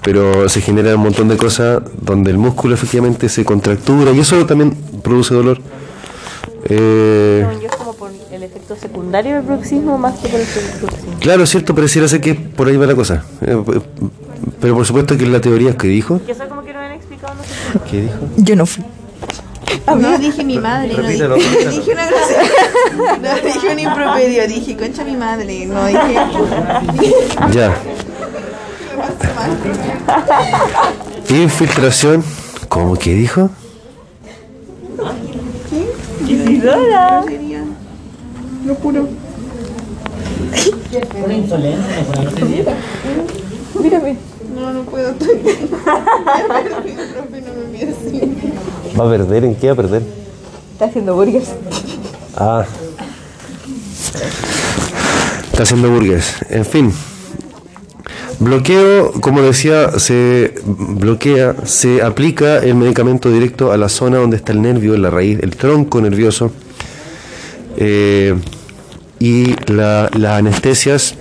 pero 0.03 0.49
se 0.49 0.61
genera 0.61 0.95
un 0.95 1.03
montón 1.03 1.29
de 1.29 1.37
cosas 1.37 1.83
donde 2.01 2.31
el 2.31 2.39
músculo 2.39 2.75
efectivamente 2.75 3.29
se 3.29 3.45
contractura 3.45 4.13
y 4.13 4.21
eso 4.21 4.45
también 4.47 4.77
produce 5.03 5.35
dolor. 5.35 5.61
Eh, 6.65 7.45
Según 7.47 7.61
yo 7.63 7.69
es 7.69 7.77
como 7.77 7.93
por 7.95 8.11
el 8.33 8.43
efecto 8.43 8.77
secundario 8.77 9.35
del 9.37 9.43
bruxismo 9.43 9.97
más 9.97 10.19
que 10.19 10.29
por 10.29 10.41
el 10.41 10.47
bruxismo. 10.47 11.19
claro, 11.21 11.45
es 11.45 11.51
cierto, 11.51 11.75
pareciera 11.75 12.09
ser 12.09 12.21
que 12.21 12.35
por 12.35 12.69
ahí 12.69 12.77
va 12.77 12.87
la 12.87 12.95
cosa. 12.95 13.25
Eh, 13.43 13.57
pero 14.61 14.75
por 14.75 14.85
supuesto 14.87 15.17
que 15.17 15.27
la 15.27 15.41
teoría 15.41 15.77
que 15.77 15.87
dijo. 15.89 16.21
Que 16.27 16.33
eso 16.33 16.49
como 16.49 16.63
que 16.65 16.73
no 16.73 16.81
me 16.81 16.87
han 16.87 16.93
explicado, 16.93 17.35
no 17.35 17.43
sé. 17.43 17.91
¿Qué 17.91 18.03
dijo? 18.03 18.19
Yo 18.39 18.57
no 18.57 18.67
fui. 18.67 18.85
No, 19.87 20.19
dije 20.19 20.45
mi 20.45 20.59
madre. 20.59 20.95
No, 20.97 21.03
dije, 21.35 21.69
dije 21.69 21.93
una 21.93 22.09
cosa. 22.09 23.19
No, 23.23 23.35
dije 23.45 23.73
un 23.73 23.79
improperio. 23.79 24.47
Dije, 24.49 24.77
concha 24.77 25.05
mi 25.05 25.17
madre. 25.17 25.67
No, 25.67 25.87
dije. 25.87 26.17
Ya. 27.53 27.75
Infiltración. 31.31 32.25
¿Cómo 32.69 32.97
que 32.97 33.15
dijo? 33.15 33.51
Isidora. 36.29 37.25
Lo 38.65 38.75
juro. 38.75 39.09
Mírame. 43.81 44.17
No, 44.55 44.73
no 44.73 44.83
puedo. 44.83 45.11
Estoy 45.11 45.37
bien. 45.39 45.69
Profe, 45.69 47.41
no 47.41 47.55
me 47.55 47.65
mires 47.73 47.97
así. 47.97 48.21
¿Va 48.99 49.07
a 49.07 49.11
perder? 49.11 49.45
¿En 49.45 49.55
qué 49.55 49.67
va 49.69 49.73
a 49.73 49.77
perder? 49.77 50.03
Está 50.73 50.87
haciendo 50.87 51.15
burgers. 51.15 51.49
Ah. 52.37 52.65
Está 55.51 55.63
haciendo 55.63 55.91
burgers. 55.91 56.35
En 56.51 56.65
fin. 56.65 56.93
Bloqueo, 58.41 59.11
como 59.21 59.43
decía, 59.43 59.99
se 59.99 60.55
bloquea, 60.65 61.57
se 61.65 62.03
aplica 62.03 62.59
el 62.59 62.77
medicamento 62.77 63.33
directo 63.33 63.73
a 63.73 63.77
la 63.77 63.89
zona 63.89 64.19
donde 64.19 64.37
está 64.37 64.53
el 64.53 64.63
nervio, 64.63 64.97
la 64.97 65.11
raíz, 65.11 65.41
el 65.43 65.57
tronco 65.57 66.01
nervioso. 66.01 66.53
Eh, 67.77 68.35
y 69.19 69.57
la- 69.73 70.09
las 70.17 70.39
anestesias 70.39 71.17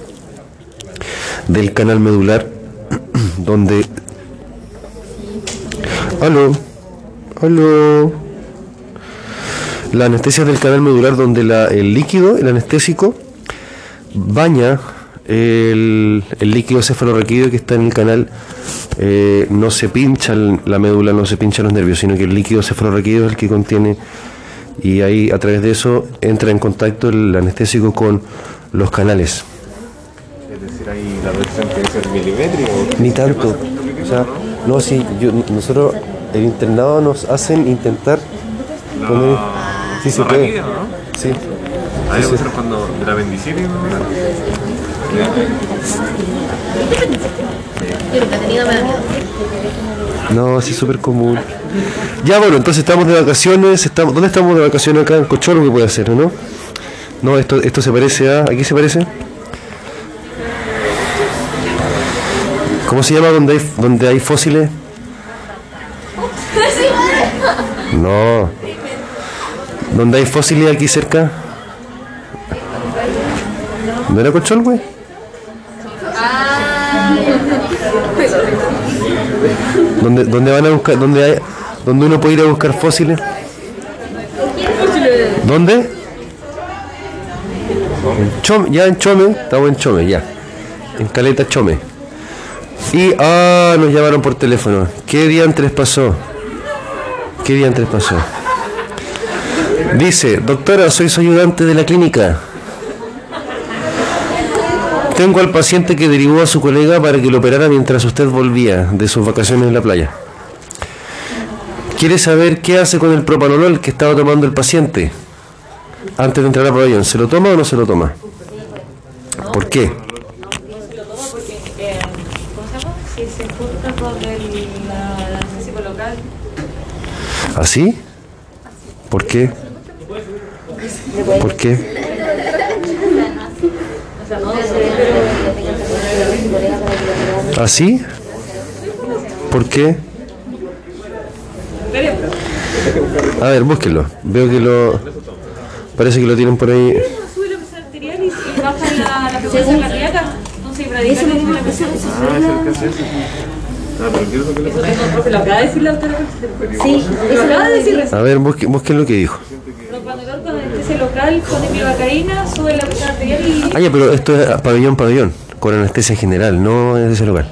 del 1.48 1.74
canal 1.74 2.00
medular, 2.00 2.48
donde... 3.38 3.84
Aló, 6.22 6.52
aló. 7.42 8.12
La 9.92 10.06
anestesia 10.06 10.46
del 10.46 10.60
canal 10.60 10.82
medular 10.82 11.16
donde 11.16 11.44
la- 11.44 11.66
el 11.68 11.96
líquido, 11.96 12.38
el 12.38 12.48
anestésico, 12.48 13.16
baña 14.14 14.80
el, 15.28 16.24
el 16.40 16.52
líquido 16.52 16.82
cefalorraquídeo 16.82 17.50
que 17.50 17.58
está 17.58 17.76
en 17.76 17.88
el 17.88 17.94
canal. 17.94 18.30
eh, 19.00 19.48
no 19.50 19.70
se 19.70 19.90
pincha 19.90 20.34
la 20.36 20.80
médula, 20.80 21.14
no 21.14 21.26
se 21.26 21.38
pincha 21.38 21.64
los 21.64 21.74
nervios, 21.74 22.00
sino 22.00 22.16
que 22.16 22.24
el 22.24 22.34
líquido 22.34 22.64
cefalorraquídeo 22.64 23.26
es 23.26 23.32
el 23.32 23.38
que 23.38 23.48
contiene 23.48 23.98
y 24.82 25.02
ahí 25.02 25.32
a 25.32 25.40
través 25.40 25.62
de 25.62 25.72
eso 25.72 26.08
entra 26.22 26.52
en 26.52 26.60
contacto 26.60 27.10
el 27.10 27.36
anestésico 27.36 27.94
con 27.94 28.22
los 28.72 28.92
canales. 28.92 29.44
Es 30.52 30.62
decir, 30.62 30.90
ahí 30.90 31.20
la 31.24 31.32
versión 31.32 31.68
que 31.70 31.92
ser 31.92 32.08
milimétrica. 32.10 32.72
Ni 33.00 33.12
tanto. 33.12 33.56
O 34.04 34.06
sea, 34.06 34.26
no, 34.68 34.80
sí, 34.80 35.04
yo, 35.20 35.32
nosotros, 35.32 35.96
el 36.34 36.44
internado 36.44 37.02
nos 37.02 37.26
hacen 37.26 37.68
intentar 37.68 38.20
poner... 39.08 39.38
Sí, 40.04 40.12
se 40.12 40.24
puede. 40.24 40.62
¿no? 40.62 40.68
Sí. 41.18 41.30
Ahí 42.12 42.24
ser 42.24 42.48
cuando 42.54 42.88
de 43.00 43.06
la 43.06 43.16
¿no? 50.34 50.62
Sí, 50.62 50.72
es 50.72 50.78
súper 50.78 51.00
común. 51.00 51.40
Ya, 52.26 52.40
bueno, 52.40 52.58
entonces 52.58 52.80
estamos 52.80 53.08
de 53.08 53.20
vacaciones. 53.20 53.86
Estamos, 53.86 54.14
¿Dónde 54.14 54.28
estamos 54.28 54.56
de 54.56 54.62
vacaciones 54.62 55.04
acá? 55.04 55.16
En 55.16 55.26
Cocholo, 55.26 55.64
que 55.64 55.72
puede 55.72 55.90
ser, 55.90 56.10
no? 56.10 56.32
No, 57.22 57.38
esto, 57.38 57.62
esto 57.62 57.82
se 57.82 57.92
parece 57.92 58.30
a... 58.30 58.42
¿Aquí 58.44 58.64
se 58.64 58.74
parece? 58.76 59.06
¿Cómo 62.88 63.04
se 63.04 63.16
llama 63.16 63.30
donde 63.30 63.54
hay, 63.54 63.72
donde 63.78 64.08
hay 64.08 64.20
fósiles? 64.20 64.70
No. 67.94 68.50
¿Dónde 69.96 70.20
hay 70.20 70.26
fósiles 70.26 70.74
aquí 70.74 70.88
cerca? 70.88 71.32
¿No 74.10 74.20
era 74.20 74.32
Cochol, 74.32 74.62
güey? 74.62 74.97
¿Dónde, 80.08 80.24
dónde 80.24 80.52
van 80.54 80.66
a 80.66 80.70
buscar, 80.70 80.98
dónde 80.98 81.22
hay, 81.22 81.36
dónde 81.86 82.06
uno 82.06 82.22
puede 82.22 82.36
ir 82.36 82.40
a 82.40 82.46
buscar 82.46 82.74
fósiles? 82.74 83.20
¿Dónde? 85.44 85.74
En 85.74 85.90
Chome, 88.42 88.72
ya 88.72 88.86
en 88.86 88.98
Chome, 88.98 89.32
estamos 89.32 89.68
en 89.68 89.76
Chome, 89.76 90.08
ya. 90.08 90.24
En 90.98 91.08
Caleta 91.08 91.46
Chome. 91.46 91.78
Y, 92.94 93.14
ah, 93.20 93.76
nos 93.78 93.92
llamaron 93.92 94.22
por 94.22 94.36
teléfono. 94.36 94.88
¿Qué 95.06 95.28
día 95.28 95.44
antes 95.44 95.70
pasó? 95.72 96.16
¿Qué 97.44 97.56
día 97.56 97.68
antes 97.68 97.86
pasó? 97.88 98.16
Dice, 99.98 100.38
doctora, 100.38 100.90
soy 100.90 101.10
su 101.10 101.20
ayudante 101.20 101.66
de 101.66 101.74
la 101.74 101.86
clínica. 101.86 102.40
Tengo 105.18 105.40
al 105.40 105.50
paciente 105.50 105.96
que 105.96 106.08
derivó 106.08 106.44
a 106.44 106.46
su 106.46 106.62
colega 106.62 107.02
para 107.02 107.20
que 107.20 107.32
lo 107.32 107.40
operara 107.40 107.68
mientras 107.68 108.06
usted 108.06 108.28
volvía 108.28 108.84
de 108.92 109.08
sus 109.08 109.26
vacaciones 109.26 109.68
en 109.68 109.74
la 109.74 109.82
playa. 109.82 110.12
Quiere 111.98 112.20
saber 112.20 112.62
qué 112.62 112.78
hace 112.78 113.00
con 113.00 113.12
el 113.12 113.24
propanolol 113.26 113.82
que 113.82 113.90
estaba 113.90 114.16
tomando 114.16 114.46
el 114.46 114.54
paciente 114.54 115.12
antes 116.18 116.44
de 116.44 116.48
entrar 116.48 116.68
al 116.68 116.74
pabellón. 116.74 117.04
¿Se 117.04 117.18
lo 117.18 117.28
toma 117.28 117.50
o 117.50 117.58
no 117.58 117.66
se 117.66 117.76
lo 117.76 117.88
toma? 117.88 118.14
¿Por 119.52 119.68
qué? 119.68 119.92
¿Así? 127.56 127.98
¿Por 129.10 129.26
qué? 129.26 129.52
¿Por 131.42 131.56
qué? 131.56 131.98
¿Así? 137.58 138.02
¿Por 139.52 139.66
qué? 139.66 139.98
A 143.42 143.50
ver, 143.50 143.64
búsquenlo. 143.64 144.06
Veo 144.24 144.50
que 144.50 144.60
lo... 144.60 145.00
Parece 145.96 146.20
que 146.20 146.28
lo 146.28 146.36
tienen 146.36 146.56
por 146.58 146.70
ahí. 146.70 146.94
sube 147.34 147.50
la 147.50 147.58
presión 147.58 147.84
arterial 147.84 148.24
y, 148.24 148.30
baja 148.62 149.32
la, 149.32 149.40
frecuencia 149.40 149.80
cardíaca. 149.80 150.24
Entonces, 150.58 150.92
radicalmente 150.92 151.52
la 151.52 151.60
presión. 151.62 151.90
Eso 151.90 152.10
tengo, 154.82 155.08
profe, 155.14 155.32
lo 155.32 155.38
acaba 155.40 155.58
de 155.58 155.68
decir 155.68 155.82
la 155.82 155.92
doctora. 155.94 156.18
Sí, 156.84 157.04
Lo 157.34 157.42
acaba 157.42 157.70
de 157.70 157.76
decir 157.80 157.96
recién. 157.96 158.20
A 158.20 158.22
ver, 158.22 158.38
busquen, 158.38 158.72
busquen 158.72 159.00
lo 159.00 159.06
que 159.08 159.14
dijo. 159.14 159.40
Con 159.90 160.56
anestesia 160.56 160.98
local, 160.98 161.42
con 161.50 161.64
emilobacaína, 161.64 162.46
sube 162.56 162.78
la 162.78 162.86
presión 162.86 163.10
arterial 163.10 163.48
y... 163.48 163.72
Ah, 163.74 163.80
ya, 163.80 163.92
pero 163.92 164.14
esto 164.14 164.40
es 164.40 164.62
pabellón, 164.62 164.96
pabellón, 164.96 165.34
con 165.68 165.76
anestesia 165.76 166.16
general, 166.16 166.64
no 166.64 166.96
anestesia 166.96 167.26
local. 167.26 167.46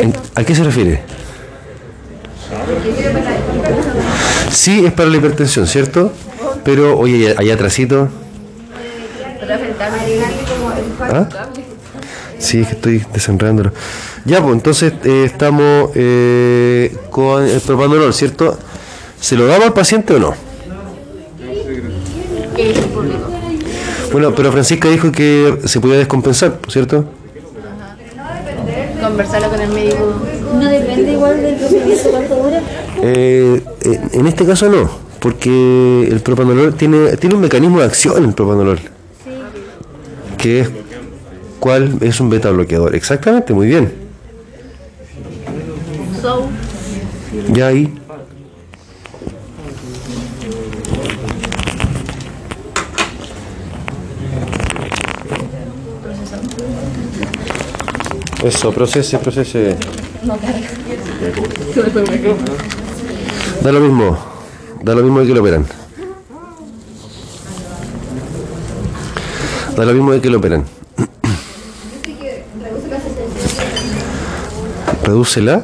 ¿En- 0.00 0.14
¿A 0.36 0.44
qué 0.44 0.54
se 0.54 0.62
refiere? 0.62 1.02
Sí, 4.52 4.86
es 4.86 4.92
para 4.92 5.08
la 5.08 5.16
hipertensión, 5.16 5.66
¿cierto? 5.66 6.12
Pero, 6.64 6.96
oye, 6.96 7.34
allá 7.36 7.54
atrásito. 7.54 8.08
¿Ah? 11.00 11.28
Sí, 12.38 12.60
es 12.60 12.68
que 12.68 12.74
estoy 12.74 13.04
desenredándolo. 13.12 13.72
Ya, 14.24 14.40
pues 14.40 14.52
entonces 14.54 14.92
eh, 15.02 15.24
estamos 15.24 15.90
eh, 15.96 16.96
con 17.10 17.42
el 17.42 17.60
¿cierto? 18.14 18.56
¿Se 19.20 19.34
lo 19.34 19.48
damos 19.48 19.66
al 19.66 19.72
paciente 19.72 20.14
o 20.14 20.20
no? 20.20 20.34
Bueno, 24.12 24.34
pero 24.34 24.50
Francisca 24.52 24.88
dijo 24.88 25.12
que 25.12 25.58
se 25.64 25.80
podía 25.80 25.98
descompensar, 25.98 26.58
¿cierto? 26.68 27.04
Conversarlo 29.00 29.50
con 29.50 29.60
el 29.60 29.72
médico. 29.72 30.14
No 30.54 30.68
depende 30.68 31.12
igual 31.12 31.40
del 31.42 31.56
procedimiento 31.56 32.10
cuánto 32.10 32.36
dura. 32.36 32.62
Eh, 33.02 33.62
en 34.12 34.26
este 34.26 34.44
caso 34.46 34.68
no, 34.68 34.90
porque 35.20 36.08
el 36.10 36.20
propanolol 36.20 36.74
tiene, 36.74 37.16
tiene 37.16 37.34
un 37.36 37.42
mecanismo 37.42 37.80
de 37.80 37.84
acción 37.84 38.24
el 38.24 38.34
propanolol. 38.34 38.80
Que 40.36 40.60
es, 40.60 40.70
¿cuál 41.60 41.98
es 42.00 42.20
un 42.20 42.30
beta 42.30 42.50
bloqueador? 42.50 42.94
Exactamente, 42.94 43.52
muy 43.52 43.66
bien. 43.66 43.92
Ya 47.52 47.68
ahí. 47.68 47.97
Eso, 58.48 58.72
procese, 58.72 59.18
procese. 59.18 59.76
Da 63.62 63.72
lo 63.72 63.80
mismo, 63.80 64.18
da 64.82 64.94
lo 64.94 65.02
mismo 65.02 65.20
de 65.20 65.26
que 65.26 65.34
lo 65.34 65.40
operan. 65.42 65.66
Da 69.76 69.84
lo 69.84 69.92
mismo 69.92 70.12
de 70.12 70.20
que 70.22 70.30
lo 70.30 70.38
operan. 70.38 70.64
¿Redúcela? 75.04 75.62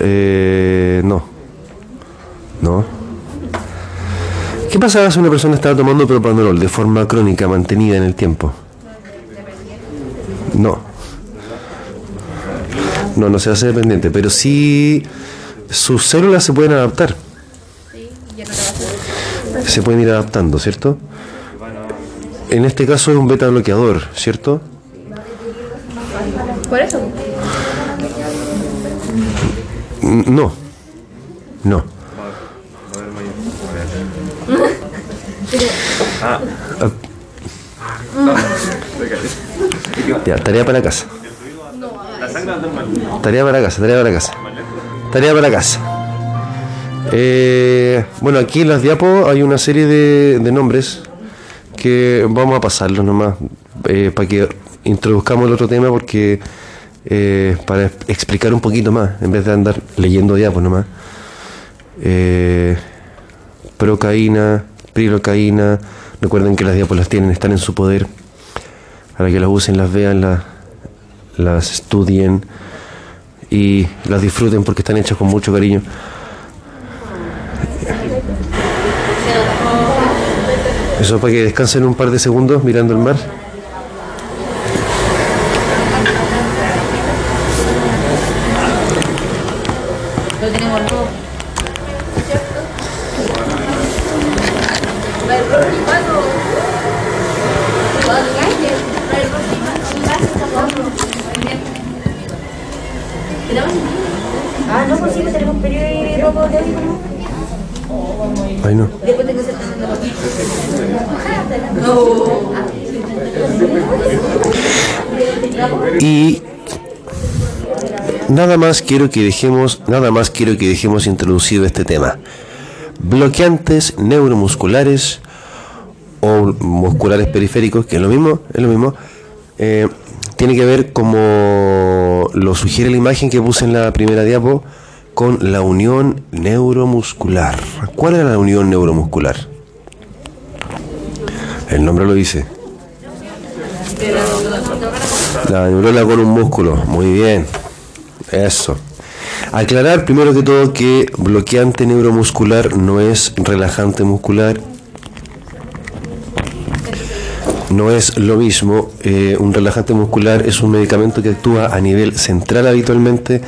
Eh, 0.00 1.00
no. 1.02 1.24
No. 2.60 2.84
¿Qué 4.70 4.78
pasaba 4.78 5.10
si 5.10 5.18
una 5.18 5.30
persona 5.30 5.54
estaba 5.54 5.74
tomando 5.74 6.06
propanolol 6.06 6.58
de 6.58 6.68
forma 6.68 7.08
crónica, 7.08 7.48
mantenida 7.48 7.96
en 7.96 8.02
el 8.02 8.14
tiempo? 8.14 8.52
No. 10.56 10.78
No, 13.16 13.28
no 13.28 13.38
se 13.38 13.50
hace 13.50 13.66
dependiente, 13.66 14.10
pero 14.10 14.30
sí 14.30 15.02
sus 15.70 16.06
células 16.06 16.44
se 16.44 16.52
pueden 16.52 16.72
adaptar. 16.72 17.14
Se 19.66 19.82
pueden 19.82 20.00
ir 20.00 20.10
adaptando, 20.10 20.58
¿cierto? 20.58 20.98
En 22.48 22.64
este 22.64 22.86
caso 22.86 23.10
es 23.10 23.16
un 23.16 23.28
beta 23.28 23.48
bloqueador, 23.48 24.02
¿cierto? 24.14 24.60
Por 26.70 26.80
eso. 26.80 27.00
No. 30.02 30.52
No. 31.64 31.84
Ya, 40.24 40.36
tarea 40.36 40.64
para 40.64 40.82
casa. 40.82 41.06
Tarea 43.22 43.44
para 43.44 43.62
casa, 43.62 43.80
tarea 43.80 43.96
para 44.02 44.12
casa. 44.12 44.32
Tarea 45.12 45.34
para 45.34 45.50
casa. 45.50 45.80
Eh, 47.12 48.04
bueno, 48.20 48.38
aquí 48.38 48.62
en 48.62 48.68
las 48.68 48.82
diapos 48.82 49.28
hay 49.28 49.42
una 49.42 49.58
serie 49.58 49.86
de, 49.86 50.38
de 50.40 50.52
nombres 50.52 51.02
que 51.76 52.26
vamos 52.28 52.56
a 52.56 52.60
pasarlos 52.60 53.04
nomás 53.04 53.36
eh, 53.84 54.10
para 54.14 54.26
que 54.26 54.48
introduzcamos 54.84 55.46
el 55.46 55.52
otro 55.52 55.68
tema 55.68 55.88
porque 55.88 56.40
eh, 57.04 57.56
para 57.64 57.90
explicar 58.08 58.52
un 58.52 58.60
poquito 58.60 58.90
más 58.90 59.22
en 59.22 59.30
vez 59.30 59.44
de 59.44 59.52
andar 59.52 59.80
leyendo 59.96 60.34
diapos 60.34 60.62
nomás. 60.62 60.86
Procaína, 63.76 64.64
prilocaína, 64.92 65.78
recuerden 66.20 66.56
que 66.56 66.64
las 66.64 66.74
diapos 66.74 66.96
las 66.96 67.08
tienen, 67.08 67.30
están 67.30 67.52
en 67.52 67.58
su 67.58 67.74
poder 67.74 68.06
para 69.16 69.30
que 69.30 69.40
las 69.40 69.48
usen, 69.48 69.76
las 69.76 69.92
vean, 69.92 70.20
las, 71.38 71.72
estudien 71.72 72.44
y 73.50 73.86
las 74.08 74.20
disfruten 74.20 74.64
porque 74.64 74.82
están 74.82 74.96
hechas 74.96 75.16
con 75.16 75.28
mucho 75.28 75.52
cariño. 75.52 75.82
Eso 81.00 81.18
para 81.18 81.32
que 81.32 81.44
descansen 81.44 81.84
un 81.84 81.94
par 81.94 82.10
de 82.10 82.18
segundos 82.18 82.64
mirando 82.64 82.92
el 82.92 82.98
mar. 82.98 83.16
Nada 118.56 118.68
más 118.68 118.80
quiero 118.80 119.10
que 119.10 119.22
dejemos, 119.22 119.82
nada 119.86 120.10
más 120.10 120.30
quiero 120.30 120.56
que 120.56 120.66
dejemos 120.66 121.06
introducido 121.06 121.66
este 121.66 121.84
tema. 121.84 122.16
Bloqueantes 123.00 123.98
neuromusculares 123.98 125.20
o 126.20 126.54
musculares 126.60 127.26
periféricos, 127.26 127.84
que 127.84 127.96
es 127.96 128.02
lo 128.02 128.08
mismo, 128.08 128.40
es 128.54 128.62
lo 128.62 128.68
mismo. 128.68 128.94
eh, 129.58 129.88
tiene 130.36 130.54
que 130.54 130.64
ver 130.64 130.92
como 130.92 132.28
lo 132.34 132.54
sugiere 132.54 132.90
la 132.90 132.96
imagen 132.96 133.30
que 133.30 133.40
puse 133.40 133.64
en 133.64 133.72
la 133.72 133.92
primera 133.92 134.22
diapo 134.22 134.64
con 135.14 135.38
la 135.52 135.60
unión 135.60 136.22
neuromuscular. 136.30 137.58
¿Cuál 137.94 138.16
era 138.16 138.30
la 138.30 138.38
unión 138.38 138.70
neuromuscular? 138.70 139.36
El 141.70 141.84
nombre 141.84 142.06
lo 142.06 142.14
dice. 142.14 142.46
La 145.50 145.68
neurona 145.68 146.04
con 146.04 146.20
un 146.20 146.30
músculo. 146.30 146.76
Muy 146.86 147.12
bien. 147.12 147.46
Eso. 148.32 148.76
Aclarar 149.52 150.04
primero 150.04 150.34
que 150.34 150.42
todo 150.42 150.72
que 150.72 151.06
bloqueante 151.18 151.86
neuromuscular 151.86 152.76
no 152.76 153.00
es 153.00 153.32
relajante 153.36 154.02
muscular. 154.04 154.60
No 157.70 157.90
es 157.90 158.16
lo 158.18 158.36
mismo. 158.36 158.90
Eh, 159.02 159.36
un 159.38 159.52
relajante 159.52 159.92
muscular 159.94 160.44
es 160.46 160.60
un 160.60 160.70
medicamento 160.70 161.22
que 161.22 161.30
actúa 161.30 161.74
a 161.74 161.80
nivel 161.80 162.16
central 162.16 162.66
habitualmente, 162.66 163.40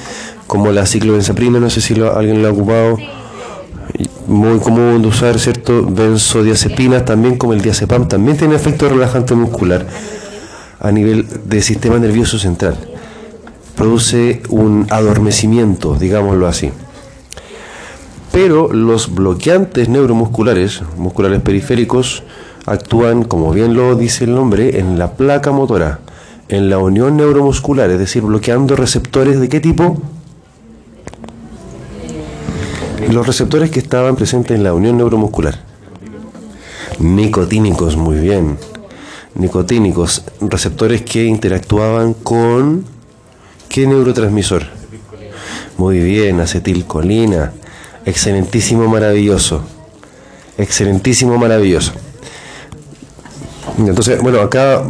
como 0.46 0.70
la 0.72 0.86
ciclobenzaprina, 0.86 1.60
no 1.60 1.70
sé 1.70 1.80
si 1.80 1.94
lo- 1.94 2.16
alguien 2.16 2.42
lo 2.42 2.48
ha 2.48 2.52
ocupado. 2.52 2.98
Muy 4.26 4.58
común 4.58 5.00
de 5.00 5.08
usar, 5.08 5.38
¿cierto? 5.38 5.86
Benzodiazepinas, 5.86 7.04
también 7.04 7.36
como 7.38 7.54
el 7.54 7.62
diazepam, 7.62 8.08
también 8.08 8.36
tiene 8.36 8.56
efecto 8.56 8.88
relajante 8.88 9.34
muscular 9.34 9.86
a 10.80 10.92
nivel 10.92 11.26
del 11.46 11.62
sistema 11.62 11.98
nervioso 11.98 12.38
central. 12.38 12.76
Produce 13.78 14.42
un 14.48 14.88
adormecimiento, 14.90 15.94
digámoslo 15.94 16.48
así. 16.48 16.72
Pero 18.32 18.72
los 18.72 19.14
bloqueantes 19.14 19.88
neuromusculares, 19.88 20.82
musculares 20.96 21.40
periféricos, 21.40 22.24
actúan, 22.66 23.22
como 23.22 23.52
bien 23.52 23.74
lo 23.74 23.94
dice 23.94 24.24
el 24.24 24.34
nombre, 24.34 24.80
en 24.80 24.98
la 24.98 25.12
placa 25.12 25.52
motora, 25.52 26.00
en 26.48 26.68
la 26.68 26.78
unión 26.78 27.16
neuromuscular, 27.16 27.88
es 27.90 28.00
decir, 28.00 28.22
bloqueando 28.22 28.74
receptores 28.74 29.38
de 29.38 29.48
qué 29.48 29.60
tipo? 29.60 30.02
Los 33.12 33.26
receptores 33.28 33.70
que 33.70 33.78
estaban 33.78 34.16
presentes 34.16 34.56
en 34.56 34.64
la 34.64 34.74
unión 34.74 34.96
neuromuscular. 34.96 35.60
Nicotínicos, 36.98 37.96
muy 37.96 38.18
bien. 38.18 38.58
Nicotínicos, 39.36 40.24
receptores 40.40 41.02
que 41.02 41.24
interactuaban 41.24 42.12
con 42.12 42.97
¿qué 43.78 43.86
neurotransmisor? 43.86 44.64
Muy 45.76 46.00
bien, 46.00 46.40
acetilcolina. 46.40 47.52
Excelentísimo, 48.04 48.88
maravilloso. 48.88 49.62
Excelentísimo, 50.56 51.38
maravilloso. 51.38 51.92
Entonces, 53.78 54.20
bueno, 54.20 54.40
acá 54.40 54.82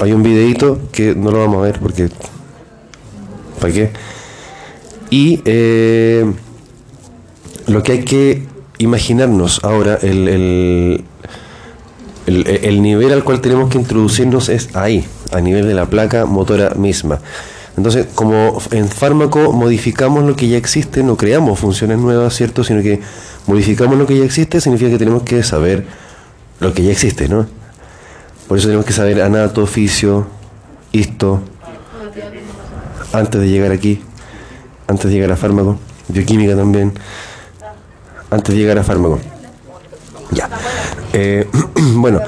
hay 0.00 0.12
un 0.12 0.22
videito 0.22 0.80
que 0.92 1.14
no 1.14 1.30
lo 1.30 1.38
vamos 1.38 1.60
a 1.60 1.62
ver 1.62 1.80
porque 1.80 2.10
¿para 3.58 3.72
qué? 3.72 3.90
Y 5.08 5.40
eh, 5.46 6.30
lo 7.68 7.82
que 7.82 7.92
hay 7.92 8.04
que 8.04 8.42
imaginarnos 8.76 9.64
ahora, 9.64 9.98
el, 10.02 10.28
el, 10.28 11.04
el- 12.26 12.46
el 12.46 12.82
nivel 12.82 13.14
al 13.14 13.24
cual 13.24 13.40
tenemos 13.40 13.70
que 13.70 13.78
introducirnos 13.78 14.50
es 14.50 14.76
ahí, 14.76 15.06
a 15.32 15.40
nivel 15.40 15.66
de 15.66 15.74
la 15.74 15.86
placa 15.86 16.26
motora 16.26 16.70
misma. 16.74 17.20
Entonces, 17.76 18.06
como 18.14 18.60
en 18.70 18.88
fármaco 18.88 19.52
modificamos 19.52 20.24
lo 20.24 20.36
que 20.36 20.48
ya 20.48 20.58
existe, 20.58 21.02
no 21.02 21.16
creamos 21.16 21.58
funciones 21.58 21.98
nuevas, 21.98 22.34
¿cierto? 22.34 22.64
Sino 22.64 22.82
que 22.82 23.00
modificamos 23.46 23.96
lo 23.96 24.06
que 24.06 24.18
ya 24.18 24.24
existe, 24.24 24.60
significa 24.60 24.90
que 24.90 24.98
tenemos 24.98 25.22
que 25.22 25.42
saber 25.42 25.86
lo 26.60 26.74
que 26.74 26.82
ya 26.82 26.92
existe, 26.92 27.28
¿no? 27.28 27.46
Por 28.46 28.58
eso 28.58 28.68
tenemos 28.68 28.84
que 28.84 28.92
saber 28.92 29.22
anato, 29.22 29.62
oficio, 29.62 30.26
histo, 30.92 31.40
antes 33.12 33.40
de 33.40 33.48
llegar 33.48 33.72
aquí, 33.72 34.02
antes 34.86 35.06
de 35.06 35.12
llegar 35.12 35.32
a 35.32 35.36
fármaco, 35.36 35.78
bioquímica 36.08 36.54
también, 36.54 36.92
antes 38.30 38.54
de 38.54 38.60
llegar 38.60 38.78
a 38.78 38.84
fármaco. 38.84 39.18
Ya. 40.30 40.48
Eh, 41.14 41.46
bueno, 41.94 42.20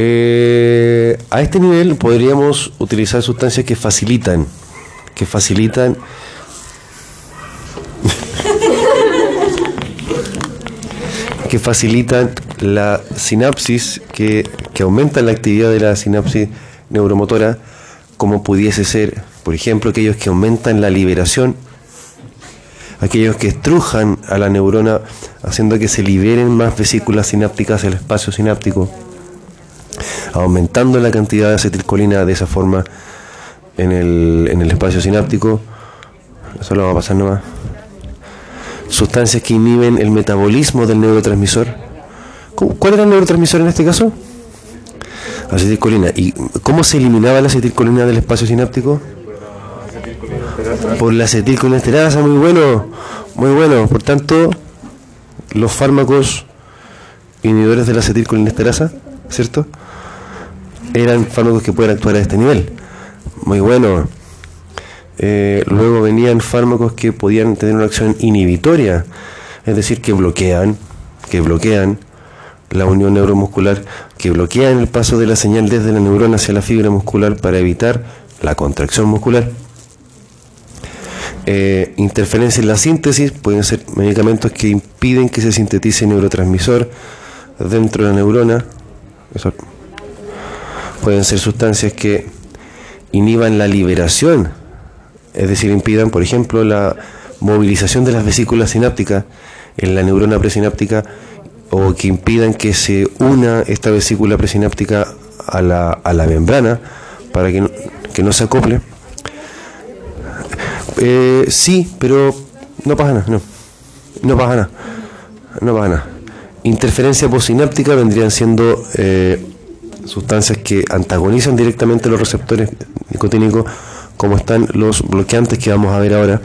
eh, 0.00 1.18
a 1.30 1.42
este 1.42 1.58
nivel 1.58 1.96
podríamos 1.96 2.72
utilizar 2.78 3.20
sustancias 3.20 3.66
que 3.66 3.74
facilitan, 3.74 4.46
que 5.16 5.26
facilitan 5.26 5.96
que 11.50 11.58
facilitan 11.58 12.30
la 12.60 13.00
sinapsis, 13.16 14.00
que, 14.12 14.48
que 14.72 14.84
aumentan 14.84 15.26
la 15.26 15.32
actividad 15.32 15.72
de 15.72 15.80
la 15.80 15.96
sinapsis 15.96 16.48
neuromotora, 16.90 17.58
como 18.16 18.44
pudiese 18.44 18.84
ser, 18.84 19.20
por 19.42 19.56
ejemplo, 19.56 19.90
aquellos 19.90 20.14
que 20.14 20.28
aumentan 20.28 20.80
la 20.80 20.90
liberación, 20.90 21.56
aquellos 23.00 23.34
que 23.34 23.48
estrujan 23.48 24.20
a 24.28 24.38
la 24.38 24.48
neurona, 24.48 25.00
haciendo 25.42 25.76
que 25.76 25.88
se 25.88 26.04
liberen 26.04 26.50
más 26.50 26.78
vesículas 26.78 27.26
sinápticas 27.26 27.82
del 27.82 27.94
espacio 27.94 28.32
sináptico, 28.32 28.88
aumentando 30.32 30.98
la 31.00 31.10
cantidad 31.10 31.48
de 31.48 31.54
acetilcolina 31.56 32.24
de 32.24 32.32
esa 32.32 32.46
forma 32.46 32.84
en 33.76 33.92
el, 33.92 34.48
en 34.50 34.62
el 34.62 34.70
espacio 34.70 35.00
sináptico. 35.00 35.60
Eso 36.60 36.74
lo 36.74 36.84
va 36.84 36.90
a 36.92 36.94
pasar 36.94 37.16
nomás 37.16 37.40
sustancias 38.88 39.42
que 39.42 39.54
inhiben 39.54 39.98
el 39.98 40.10
metabolismo 40.10 40.86
del 40.86 41.00
neurotransmisor. 41.00 41.66
¿Cómo- 42.54 42.74
¿Cuál 42.76 42.94
era 42.94 43.02
el 43.04 43.10
neurotransmisor 43.10 43.60
en 43.60 43.68
este 43.68 43.84
caso? 43.84 44.12
Acetilcolina. 45.50 46.08
¿Y 46.14 46.32
cómo 46.62 46.82
se 46.84 46.96
eliminaba 46.96 47.40
la 47.40 47.48
acetilcolina 47.48 48.04
del 48.06 48.16
espacio 48.18 48.46
sináptico? 48.46 49.00
Por 50.98 51.12
la 51.12 51.24
acetilcolinesterasa, 51.24 52.20
muy 52.20 52.38
bueno, 52.38 52.86
muy 53.34 53.50
bueno. 53.52 53.86
Por 53.86 54.02
tanto, 54.02 54.50
los 55.52 55.70
fármacos 55.72 56.46
inhibidores 57.42 57.86
de 57.86 57.92
la 57.94 58.00
acetilcolinesterasa, 58.00 58.90
¿cierto? 59.28 59.66
Eran 60.98 61.26
fármacos 61.26 61.62
que 61.62 61.72
pueden 61.72 61.92
actuar 61.92 62.16
a 62.16 62.18
este 62.18 62.36
nivel. 62.36 62.70
Muy 63.44 63.60
bueno. 63.60 64.08
Eh, 65.18 65.62
luego 65.68 66.02
venían 66.02 66.40
fármacos 66.40 66.94
que 66.94 67.12
podían 67.12 67.54
tener 67.54 67.76
una 67.76 67.84
acción 67.84 68.16
inhibitoria, 68.18 69.04
es 69.64 69.76
decir, 69.76 70.00
que 70.00 70.12
bloquean, 70.12 70.76
que 71.30 71.40
bloquean 71.40 71.98
la 72.70 72.86
unión 72.86 73.14
neuromuscular, 73.14 73.84
que 74.16 74.32
bloquean 74.32 74.80
el 74.80 74.88
paso 74.88 75.18
de 75.18 75.26
la 75.28 75.36
señal 75.36 75.68
desde 75.68 75.92
la 75.92 76.00
neurona 76.00 76.34
hacia 76.34 76.52
la 76.52 76.62
fibra 76.62 76.90
muscular 76.90 77.36
para 77.36 77.58
evitar 77.58 78.04
la 78.42 78.56
contracción 78.56 79.06
muscular. 79.06 79.50
Eh, 81.46 81.94
interferencia 81.96 82.60
en 82.60 82.66
la 82.66 82.76
síntesis 82.76 83.30
pueden 83.30 83.62
ser 83.62 83.84
medicamentos 83.94 84.50
que 84.50 84.66
impiden 84.66 85.28
que 85.28 85.42
se 85.42 85.52
sintetice 85.52 86.08
neurotransmisor 86.08 86.90
dentro 87.60 88.04
de 88.04 88.10
la 88.10 88.16
neurona. 88.16 88.64
Pueden 91.02 91.24
ser 91.24 91.38
sustancias 91.38 91.92
que 91.92 92.26
inhiban 93.12 93.58
la 93.58 93.66
liberación 93.66 94.50
es 95.38 95.48
decir, 95.48 95.70
impidan, 95.70 96.10
por 96.10 96.22
ejemplo, 96.22 96.64
la 96.64 96.96
movilización 97.40 98.04
de 98.04 98.10
las 98.10 98.24
vesículas 98.24 98.70
sinápticas 98.70 99.24
en 99.76 99.94
la 99.94 100.02
neurona 100.02 100.36
presináptica 100.40 101.04
o 101.70 101.94
que 101.94 102.08
impidan 102.08 102.54
que 102.54 102.74
se 102.74 103.06
una 103.20 103.60
esta 103.60 103.90
vesícula 103.90 104.36
presináptica 104.36 105.06
a 105.46 105.62
la, 105.62 105.92
a 105.92 106.12
la 106.12 106.26
membrana 106.26 106.80
para 107.32 107.52
que 107.52 107.60
no, 107.60 107.70
que 108.12 108.24
no 108.24 108.32
se 108.32 108.44
acople. 108.44 108.80
Eh, 110.96 111.44
sí, 111.48 111.88
pero 112.00 112.34
no 112.84 112.96
pasa 112.96 113.12
nada, 113.12 113.26
no. 113.28 113.40
No 114.22 114.36
pasa 114.36 114.56
nada. 114.56 114.70
No 115.60 115.74
pasa 115.76 115.88
nada. 115.88 116.06
Interferencia 116.64 117.28
posináptica 117.28 117.94
vendrían 117.94 118.32
siendo 118.32 118.82
eh, 118.94 119.40
sustancias 120.08 120.58
que 120.58 120.84
antagonizan 120.90 121.56
directamente 121.56 122.08
los 122.08 122.18
receptores 122.18 122.70
nicotínicos, 123.10 123.64
como 124.16 124.36
están 124.36 124.66
los 124.72 125.02
bloqueantes 125.02 125.58
que 125.58 125.70
vamos 125.70 125.92
a 125.92 125.98
ver 126.00 126.14
ahora 126.14 126.40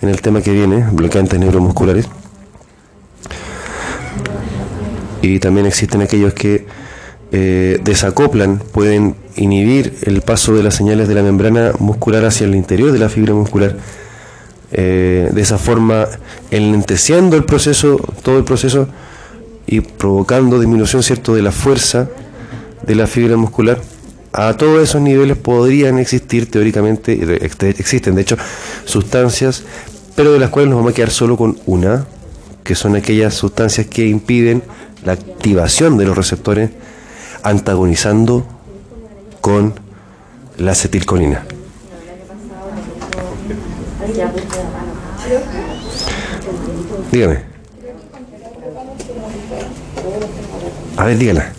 en 0.00 0.08
el 0.08 0.20
tema 0.20 0.42
que 0.42 0.52
viene, 0.52 0.84
bloqueantes 0.90 1.38
neuromusculares. 1.38 2.08
Y 5.20 5.38
también 5.38 5.66
existen 5.66 6.02
aquellos 6.02 6.34
que 6.34 6.66
eh, 7.30 7.78
desacoplan, 7.82 8.58
pueden 8.58 9.14
inhibir 9.36 9.96
el 10.02 10.22
paso 10.22 10.54
de 10.54 10.62
las 10.62 10.74
señales 10.74 11.06
de 11.06 11.14
la 11.14 11.22
membrana 11.22 11.72
muscular 11.78 12.24
hacia 12.24 12.46
el 12.46 12.54
interior 12.54 12.90
de 12.92 12.98
la 12.98 13.08
fibra 13.08 13.34
muscular. 13.34 13.76
Eh, 14.72 15.30
de 15.32 15.40
esa 15.40 15.58
forma, 15.58 16.08
enlenteciendo 16.50 17.36
el 17.36 17.44
proceso, 17.44 17.98
todo 18.22 18.38
el 18.38 18.44
proceso, 18.44 18.88
y 19.66 19.80
provocando 19.80 20.58
disminución 20.58 21.02
cierto 21.02 21.34
de 21.34 21.42
la 21.42 21.52
fuerza 21.52 22.08
de 22.86 22.94
la 22.94 23.06
fibra 23.06 23.36
muscular. 23.36 23.80
A 24.32 24.56
todos 24.56 24.82
esos 24.82 25.00
niveles 25.02 25.36
podrían 25.36 25.98
existir 25.98 26.50
teóricamente, 26.50 27.12
ex- 27.44 27.62
existen 27.78 28.14
de 28.14 28.22
hecho, 28.22 28.36
sustancias, 28.84 29.62
pero 30.16 30.32
de 30.32 30.38
las 30.38 30.50
cuales 30.50 30.70
nos 30.70 30.78
vamos 30.78 30.92
a 30.92 30.94
quedar 30.94 31.10
solo 31.10 31.36
con 31.36 31.58
una, 31.66 32.06
que 32.64 32.74
son 32.74 32.96
aquellas 32.96 33.34
sustancias 33.34 33.86
que 33.88 34.06
impiden 34.06 34.62
la 35.04 35.12
activación 35.12 35.98
de 35.98 36.06
los 36.06 36.16
receptores 36.16 36.70
antagonizando 37.42 38.46
con 39.40 39.74
la 40.58 40.72
acetilcolina. 40.72 41.44
Dígame. 47.10 47.38
A 50.96 51.04
ver, 51.04 51.18
dígala. 51.18 51.52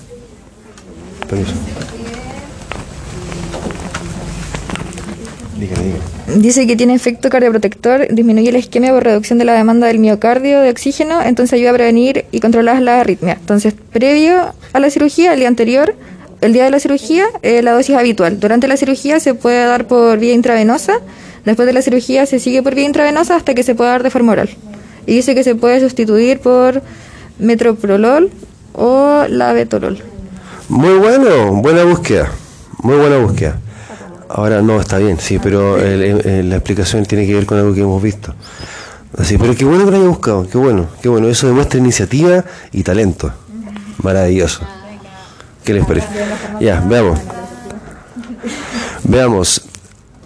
Dice 6.36 6.66
que 6.66 6.76
tiene 6.76 6.94
efecto 6.96 7.30
cardioprotector, 7.30 8.08
disminuye 8.10 8.52
la 8.52 8.58
isquemia 8.58 8.92
por 8.92 9.04
reducción 9.04 9.40
de 9.40 9.46
la 9.46 9.54
demanda 9.54 9.88
del 9.88 10.00
miocardio 10.00 10.62
de 10.62 10.70
oxígeno, 10.70 11.22
entonces 11.22 11.54
ayuda 11.54 11.72
a 11.72 11.74
prevenir 11.74 12.26
y 12.32 12.40
controlar 12.40 12.82
la 12.82 13.02
arritmia. 13.02 13.38
Entonces, 13.40 13.74
previo 13.92 14.54
a 14.74 14.80
la 14.80 14.90
cirugía, 14.90 15.34
el 15.34 15.40
día 15.40 15.48
anterior, 15.48 15.96
el 16.42 16.54
día 16.54 16.66
de 16.66 16.72
la 16.72 16.80
cirugía, 16.80 17.26
eh, 17.44 17.62
la 17.62 17.74
dosis 17.74 17.96
habitual. 17.96 18.40
Durante 18.40 18.68
la 18.68 18.78
cirugía 18.78 19.20
se 19.20 19.36
puede 19.36 19.64
dar 19.66 19.88
por 19.88 20.18
vía 20.18 20.34
intravenosa, 20.34 21.00
después 21.46 21.68
de 21.68 21.74
la 21.74 21.82
cirugía 21.82 22.26
se 22.26 22.40
sigue 22.40 22.64
por 22.64 22.74
vía 22.76 22.86
intravenosa 22.86 23.36
hasta 23.36 23.54
que 23.54 23.64
se 23.64 23.76
pueda 23.76 23.92
dar 23.92 24.04
de 24.04 24.10
forma 24.10 24.32
oral. 24.32 24.50
Y 25.06 25.16
dice 25.16 25.36
que 25.36 25.44
se 25.44 25.56
puede 25.56 25.80
sustituir 25.80 26.40
por 26.40 26.82
metoprolol 27.40 28.32
o 28.74 29.26
labetalol. 29.30 30.13
Muy 30.70 30.98
bueno, 30.98 31.54
buena 31.62 31.84
búsqueda. 31.84 32.30
Muy 32.82 32.96
buena 32.98 33.18
búsqueda. 33.18 33.60
Ahora 34.30 34.62
no, 34.62 34.80
está 34.80 34.98
bien, 34.98 35.20
sí, 35.20 35.40
pero 35.42 35.78
el- 35.78 36.50
la 36.50 36.56
explicación 36.56 37.06
tiene 37.06 37.26
que 37.28 37.34
ver 37.36 37.46
con 37.46 37.58
algo 37.60 37.74
que 37.74 37.82
hemos 37.82 38.02
visto. 38.02 38.34
Así, 39.18 39.38
pero 39.38 39.56
qué 39.56 39.64
bueno 39.64 39.86
que 39.86 39.92
lo 39.92 39.98
haya 39.98 40.08
buscado, 40.08 40.48
qué 40.50 40.58
bueno, 40.58 40.88
qué 41.02 41.10
bueno. 41.10 41.28
Eso 41.28 41.46
demuestra 41.48 41.80
iniciativa 41.80 42.44
y 42.72 42.82
talento. 42.82 43.32
Maravilloso. 44.02 44.62
¿Qué 45.64 45.74
les 45.74 45.86
parece? 45.86 46.08
Ya, 46.60 46.80
veamos. 46.82 47.20
Veamos. 49.04 49.62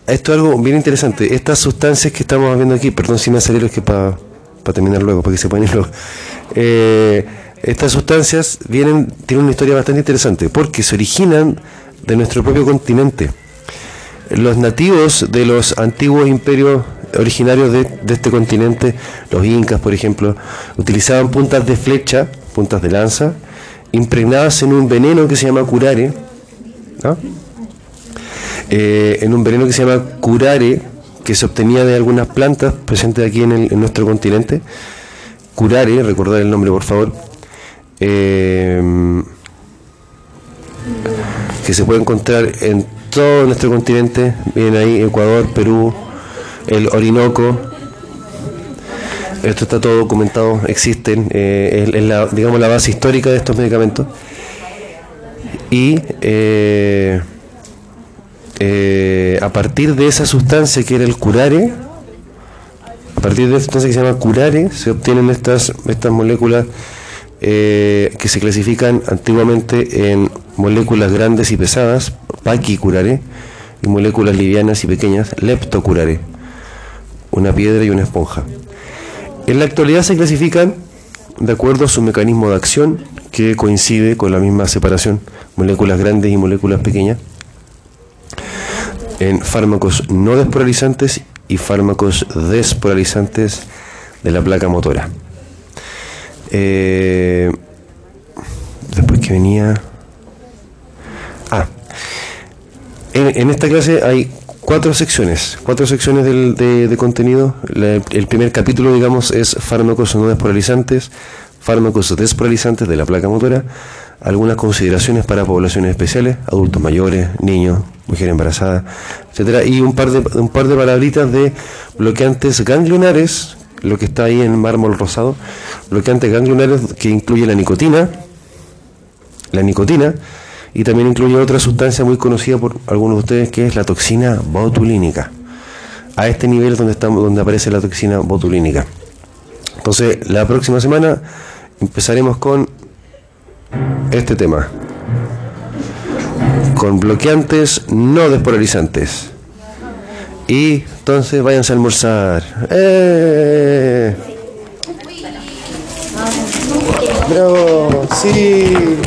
Esto 0.07 0.31
es 0.33 0.39
algo 0.39 0.57
bien 0.59 0.77
interesante. 0.77 1.35
Estas 1.35 1.59
sustancias 1.59 2.13
que 2.13 2.23
estamos 2.23 2.55
viendo 2.55 2.75
aquí, 2.75 2.91
perdón 2.91 3.19
si 3.19 3.29
me 3.29 3.39
acelero, 3.39 3.65
es 3.65 3.71
que 3.73 3.81
para 3.81 4.15
terminar 4.73 5.03
luego, 5.03 5.21
para 5.21 5.33
que 5.35 5.37
se 5.41 5.49
puedan 5.49 5.67
ir 5.67 5.73
luego. 5.73 5.89
Eh, 6.55 7.25
estas 7.63 7.91
sustancias 7.91 8.59
vienen, 8.67 9.11
tienen 9.25 9.45
una 9.45 9.51
historia 9.51 9.75
bastante 9.75 9.99
interesante, 9.99 10.49
porque 10.49 10.83
se 10.83 10.95
originan 10.95 11.59
de 12.05 12.15
nuestro 12.15 12.43
propio 12.43 12.65
continente. 12.65 13.31
Los 14.29 14.57
nativos 14.57 15.25
de 15.29 15.45
los 15.45 15.77
antiguos 15.77 16.27
imperios 16.27 16.83
originarios 17.17 17.71
de, 17.71 18.13
este 18.13 18.29
continente, 18.29 18.95
los 19.31 19.45
incas, 19.45 19.79
por 19.79 19.93
ejemplo, 19.93 20.35
utilizaban 20.77 21.29
puntas 21.31 21.65
de 21.65 21.75
flecha, 21.75 22.27
puntas 22.53 22.81
de 22.81 22.91
lanza, 22.91 23.33
impregnadas 23.91 24.61
en 24.63 24.73
un 24.73 24.87
veneno 24.87 25.27
que 25.27 25.35
se 25.35 25.45
llama 25.45 25.63
curare, 25.63 26.13
¿no? 27.03 27.17
Eh, 28.69 29.19
en 29.21 29.33
un 29.33 29.43
veneno 29.43 29.65
que 29.65 29.73
se 29.73 29.85
llama 29.85 30.03
curare, 30.19 30.81
que 31.23 31.35
se 31.35 31.45
obtenía 31.45 31.85
de 31.85 31.95
algunas 31.95 32.27
plantas 32.27 32.73
presentes 32.85 33.25
aquí 33.25 33.43
en, 33.43 33.51
en 33.53 33.79
nuestro 33.79 34.05
continente. 34.05 34.61
Curare, 35.55 36.03
recordar 36.03 36.41
el 36.41 36.49
nombre 36.49 36.69
por 36.69 36.83
favor, 36.83 37.13
eh, 37.99 39.23
que 41.65 41.73
se 41.73 41.83
puede 41.83 41.99
encontrar 41.99 42.51
en 42.61 42.85
todo 43.09 43.45
nuestro 43.45 43.69
continente, 43.69 44.33
vienen 44.55 44.75
ahí 44.75 45.01
Ecuador, 45.01 45.47
Perú, 45.53 45.93
el 46.67 46.87
Orinoco, 46.89 47.57
esto 49.43 49.65
está 49.65 49.79
todo 49.79 49.97
documentado, 49.97 50.61
existen, 50.67 51.27
eh, 51.31 51.89
es, 51.93 52.03
la, 52.03 52.27
digamos 52.27 52.59
la 52.59 52.67
base 52.67 52.91
histórica 52.91 53.29
de 53.29 53.37
estos 53.37 53.55
medicamentos. 53.55 54.07
Y 55.69 55.99
eh, 56.21 57.21
eh, 58.59 59.39
a 59.41 59.49
partir 59.49 59.95
de 59.95 60.07
esa 60.07 60.25
sustancia 60.25 60.83
que 60.83 60.95
era 60.95 61.03
el 61.03 61.17
curare, 61.17 61.71
a 63.15 63.21
partir 63.21 63.49
de 63.49 63.57
esa 63.57 63.65
sustancia 63.65 63.89
que 63.89 63.93
se 63.93 64.01
llama 64.01 64.17
curare, 64.19 64.69
se 64.71 64.91
obtienen 64.91 65.29
estas, 65.29 65.73
estas 65.87 66.11
moléculas 66.11 66.65
eh, 67.41 68.15
que 68.17 68.29
se 68.29 68.39
clasifican 68.39 69.01
antiguamente 69.07 70.11
en 70.11 70.29
moléculas 70.55 71.11
grandes 71.11 71.51
y 71.51 71.57
pesadas, 71.57 72.13
paquicurare, 72.43 73.21
y 73.81 73.87
moléculas 73.87 74.35
livianas 74.35 74.83
y 74.83 74.87
pequeñas, 74.87 75.35
leptocurare, 75.39 76.19
una 77.31 77.53
piedra 77.53 77.83
y 77.83 77.89
una 77.89 78.03
esponja. 78.03 78.43
En 79.45 79.59
la 79.59 79.65
actualidad 79.65 80.01
se 80.01 80.17
clasifican 80.17 80.75
de 81.39 81.53
acuerdo 81.53 81.85
a 81.85 81.87
su 81.87 82.01
mecanismo 82.01 82.49
de 82.49 82.55
acción, 82.55 82.99
que 83.31 83.55
coincide 83.55 84.17
con 84.17 84.31
la 84.31 84.39
misma 84.39 84.67
separación, 84.67 85.19
moléculas 85.55 85.99
grandes 85.99 86.31
y 86.31 86.37
moléculas 86.37 86.79
pequeñas, 86.79 87.19
en 89.19 89.41
fármacos 89.41 90.09
no 90.09 90.35
despolarizantes 90.35 91.21
y 91.47 91.57
fármacos 91.57 92.25
despolarizantes 92.49 93.63
de 94.23 94.31
la 94.31 94.41
placa 94.41 94.67
motora. 94.67 95.09
Eh, 96.51 97.51
después 98.95 99.19
que 99.19 99.33
venía... 99.33 99.81
Ah, 101.51 101.65
en, 103.13 103.49
esta 103.49 103.67
clase 103.67 104.03
hay 104.03 104.31
cuatro 104.61 104.93
secciones, 104.93 105.57
cuatro 105.63 105.87
secciones 105.87 106.25
del- 106.25 106.55
de, 106.55 106.97
contenido. 106.97 107.55
La- 107.67 107.95
el 108.11 108.27
primer 108.27 108.51
capítulo, 108.51 108.93
digamos, 108.93 109.31
es 109.31 109.55
fármacos 109.59 110.15
no 110.15 110.27
despolarizantes, 110.27 111.09
fármacos 111.59 112.15
despolarizantes 112.15 112.87
de 112.87 112.95
la 112.95 113.05
placa 113.05 113.27
motora, 113.29 113.63
algunas 114.21 114.55
consideraciones 114.55 115.25
para 115.25 115.45
poblaciones 115.45 115.91
especiales, 115.91 116.37
adultos 116.47 116.81
mayores, 116.81 117.29
niños, 117.41 117.79
mujeres 118.07 118.31
embarazadas, 118.31 118.83
etcétera, 119.31 119.63
y 119.63 119.81
un 119.81 119.93
par 119.93 120.09
de 120.11 120.39
un 120.39 120.49
par 120.49 120.67
de 120.67 120.75
palabritas 120.75 121.31
de 121.31 121.53
bloqueantes 121.97 122.63
ganglionares, 122.63 123.56
lo 123.81 123.97
que 123.97 124.05
está 124.05 124.25
ahí 124.25 124.41
en 124.41 124.57
mármol 124.57 124.97
rosado, 124.97 125.35
bloqueantes 125.89 126.31
ganglionares 126.31 126.93
que 126.93 127.09
incluye 127.09 127.45
la 127.45 127.55
nicotina, 127.55 128.09
la 129.51 129.61
nicotina 129.61 130.15
y 130.73 130.83
también 130.83 131.07
incluye 131.07 131.35
otra 131.37 131.59
sustancia 131.59 132.05
muy 132.05 132.17
conocida 132.17 132.57
por 132.57 132.77
algunos 132.87 133.17
de 133.17 133.19
ustedes 133.19 133.49
que 133.49 133.67
es 133.67 133.75
la 133.75 133.83
toxina 133.83 134.41
botulínica. 134.43 135.31
A 136.15 136.27
este 136.27 136.47
nivel 136.47 136.73
es 136.73 136.77
donde 136.77 136.93
estamos 136.93 137.23
donde 137.23 137.41
aparece 137.41 137.69
la 137.71 137.79
toxina 137.79 138.19
botulínica. 138.19 138.85
Entonces, 139.77 140.29
la 140.29 140.47
próxima 140.47 140.81
semana 140.81 141.21
empezaremos 141.79 142.37
con 142.37 142.69
este 144.11 144.35
tema. 144.35 144.67
Con 146.75 146.99
bloqueantes 146.99 147.89
no 147.89 148.29
despolarizantes. 148.29 149.31
Y 150.47 150.83
entonces 150.99 151.43
váyanse 151.43 151.73
a 151.73 151.75
almorzar. 151.75 152.43
¡Eh! 152.69 154.15
¡Bravo! 157.29 158.07
¡Sí! 158.21 158.97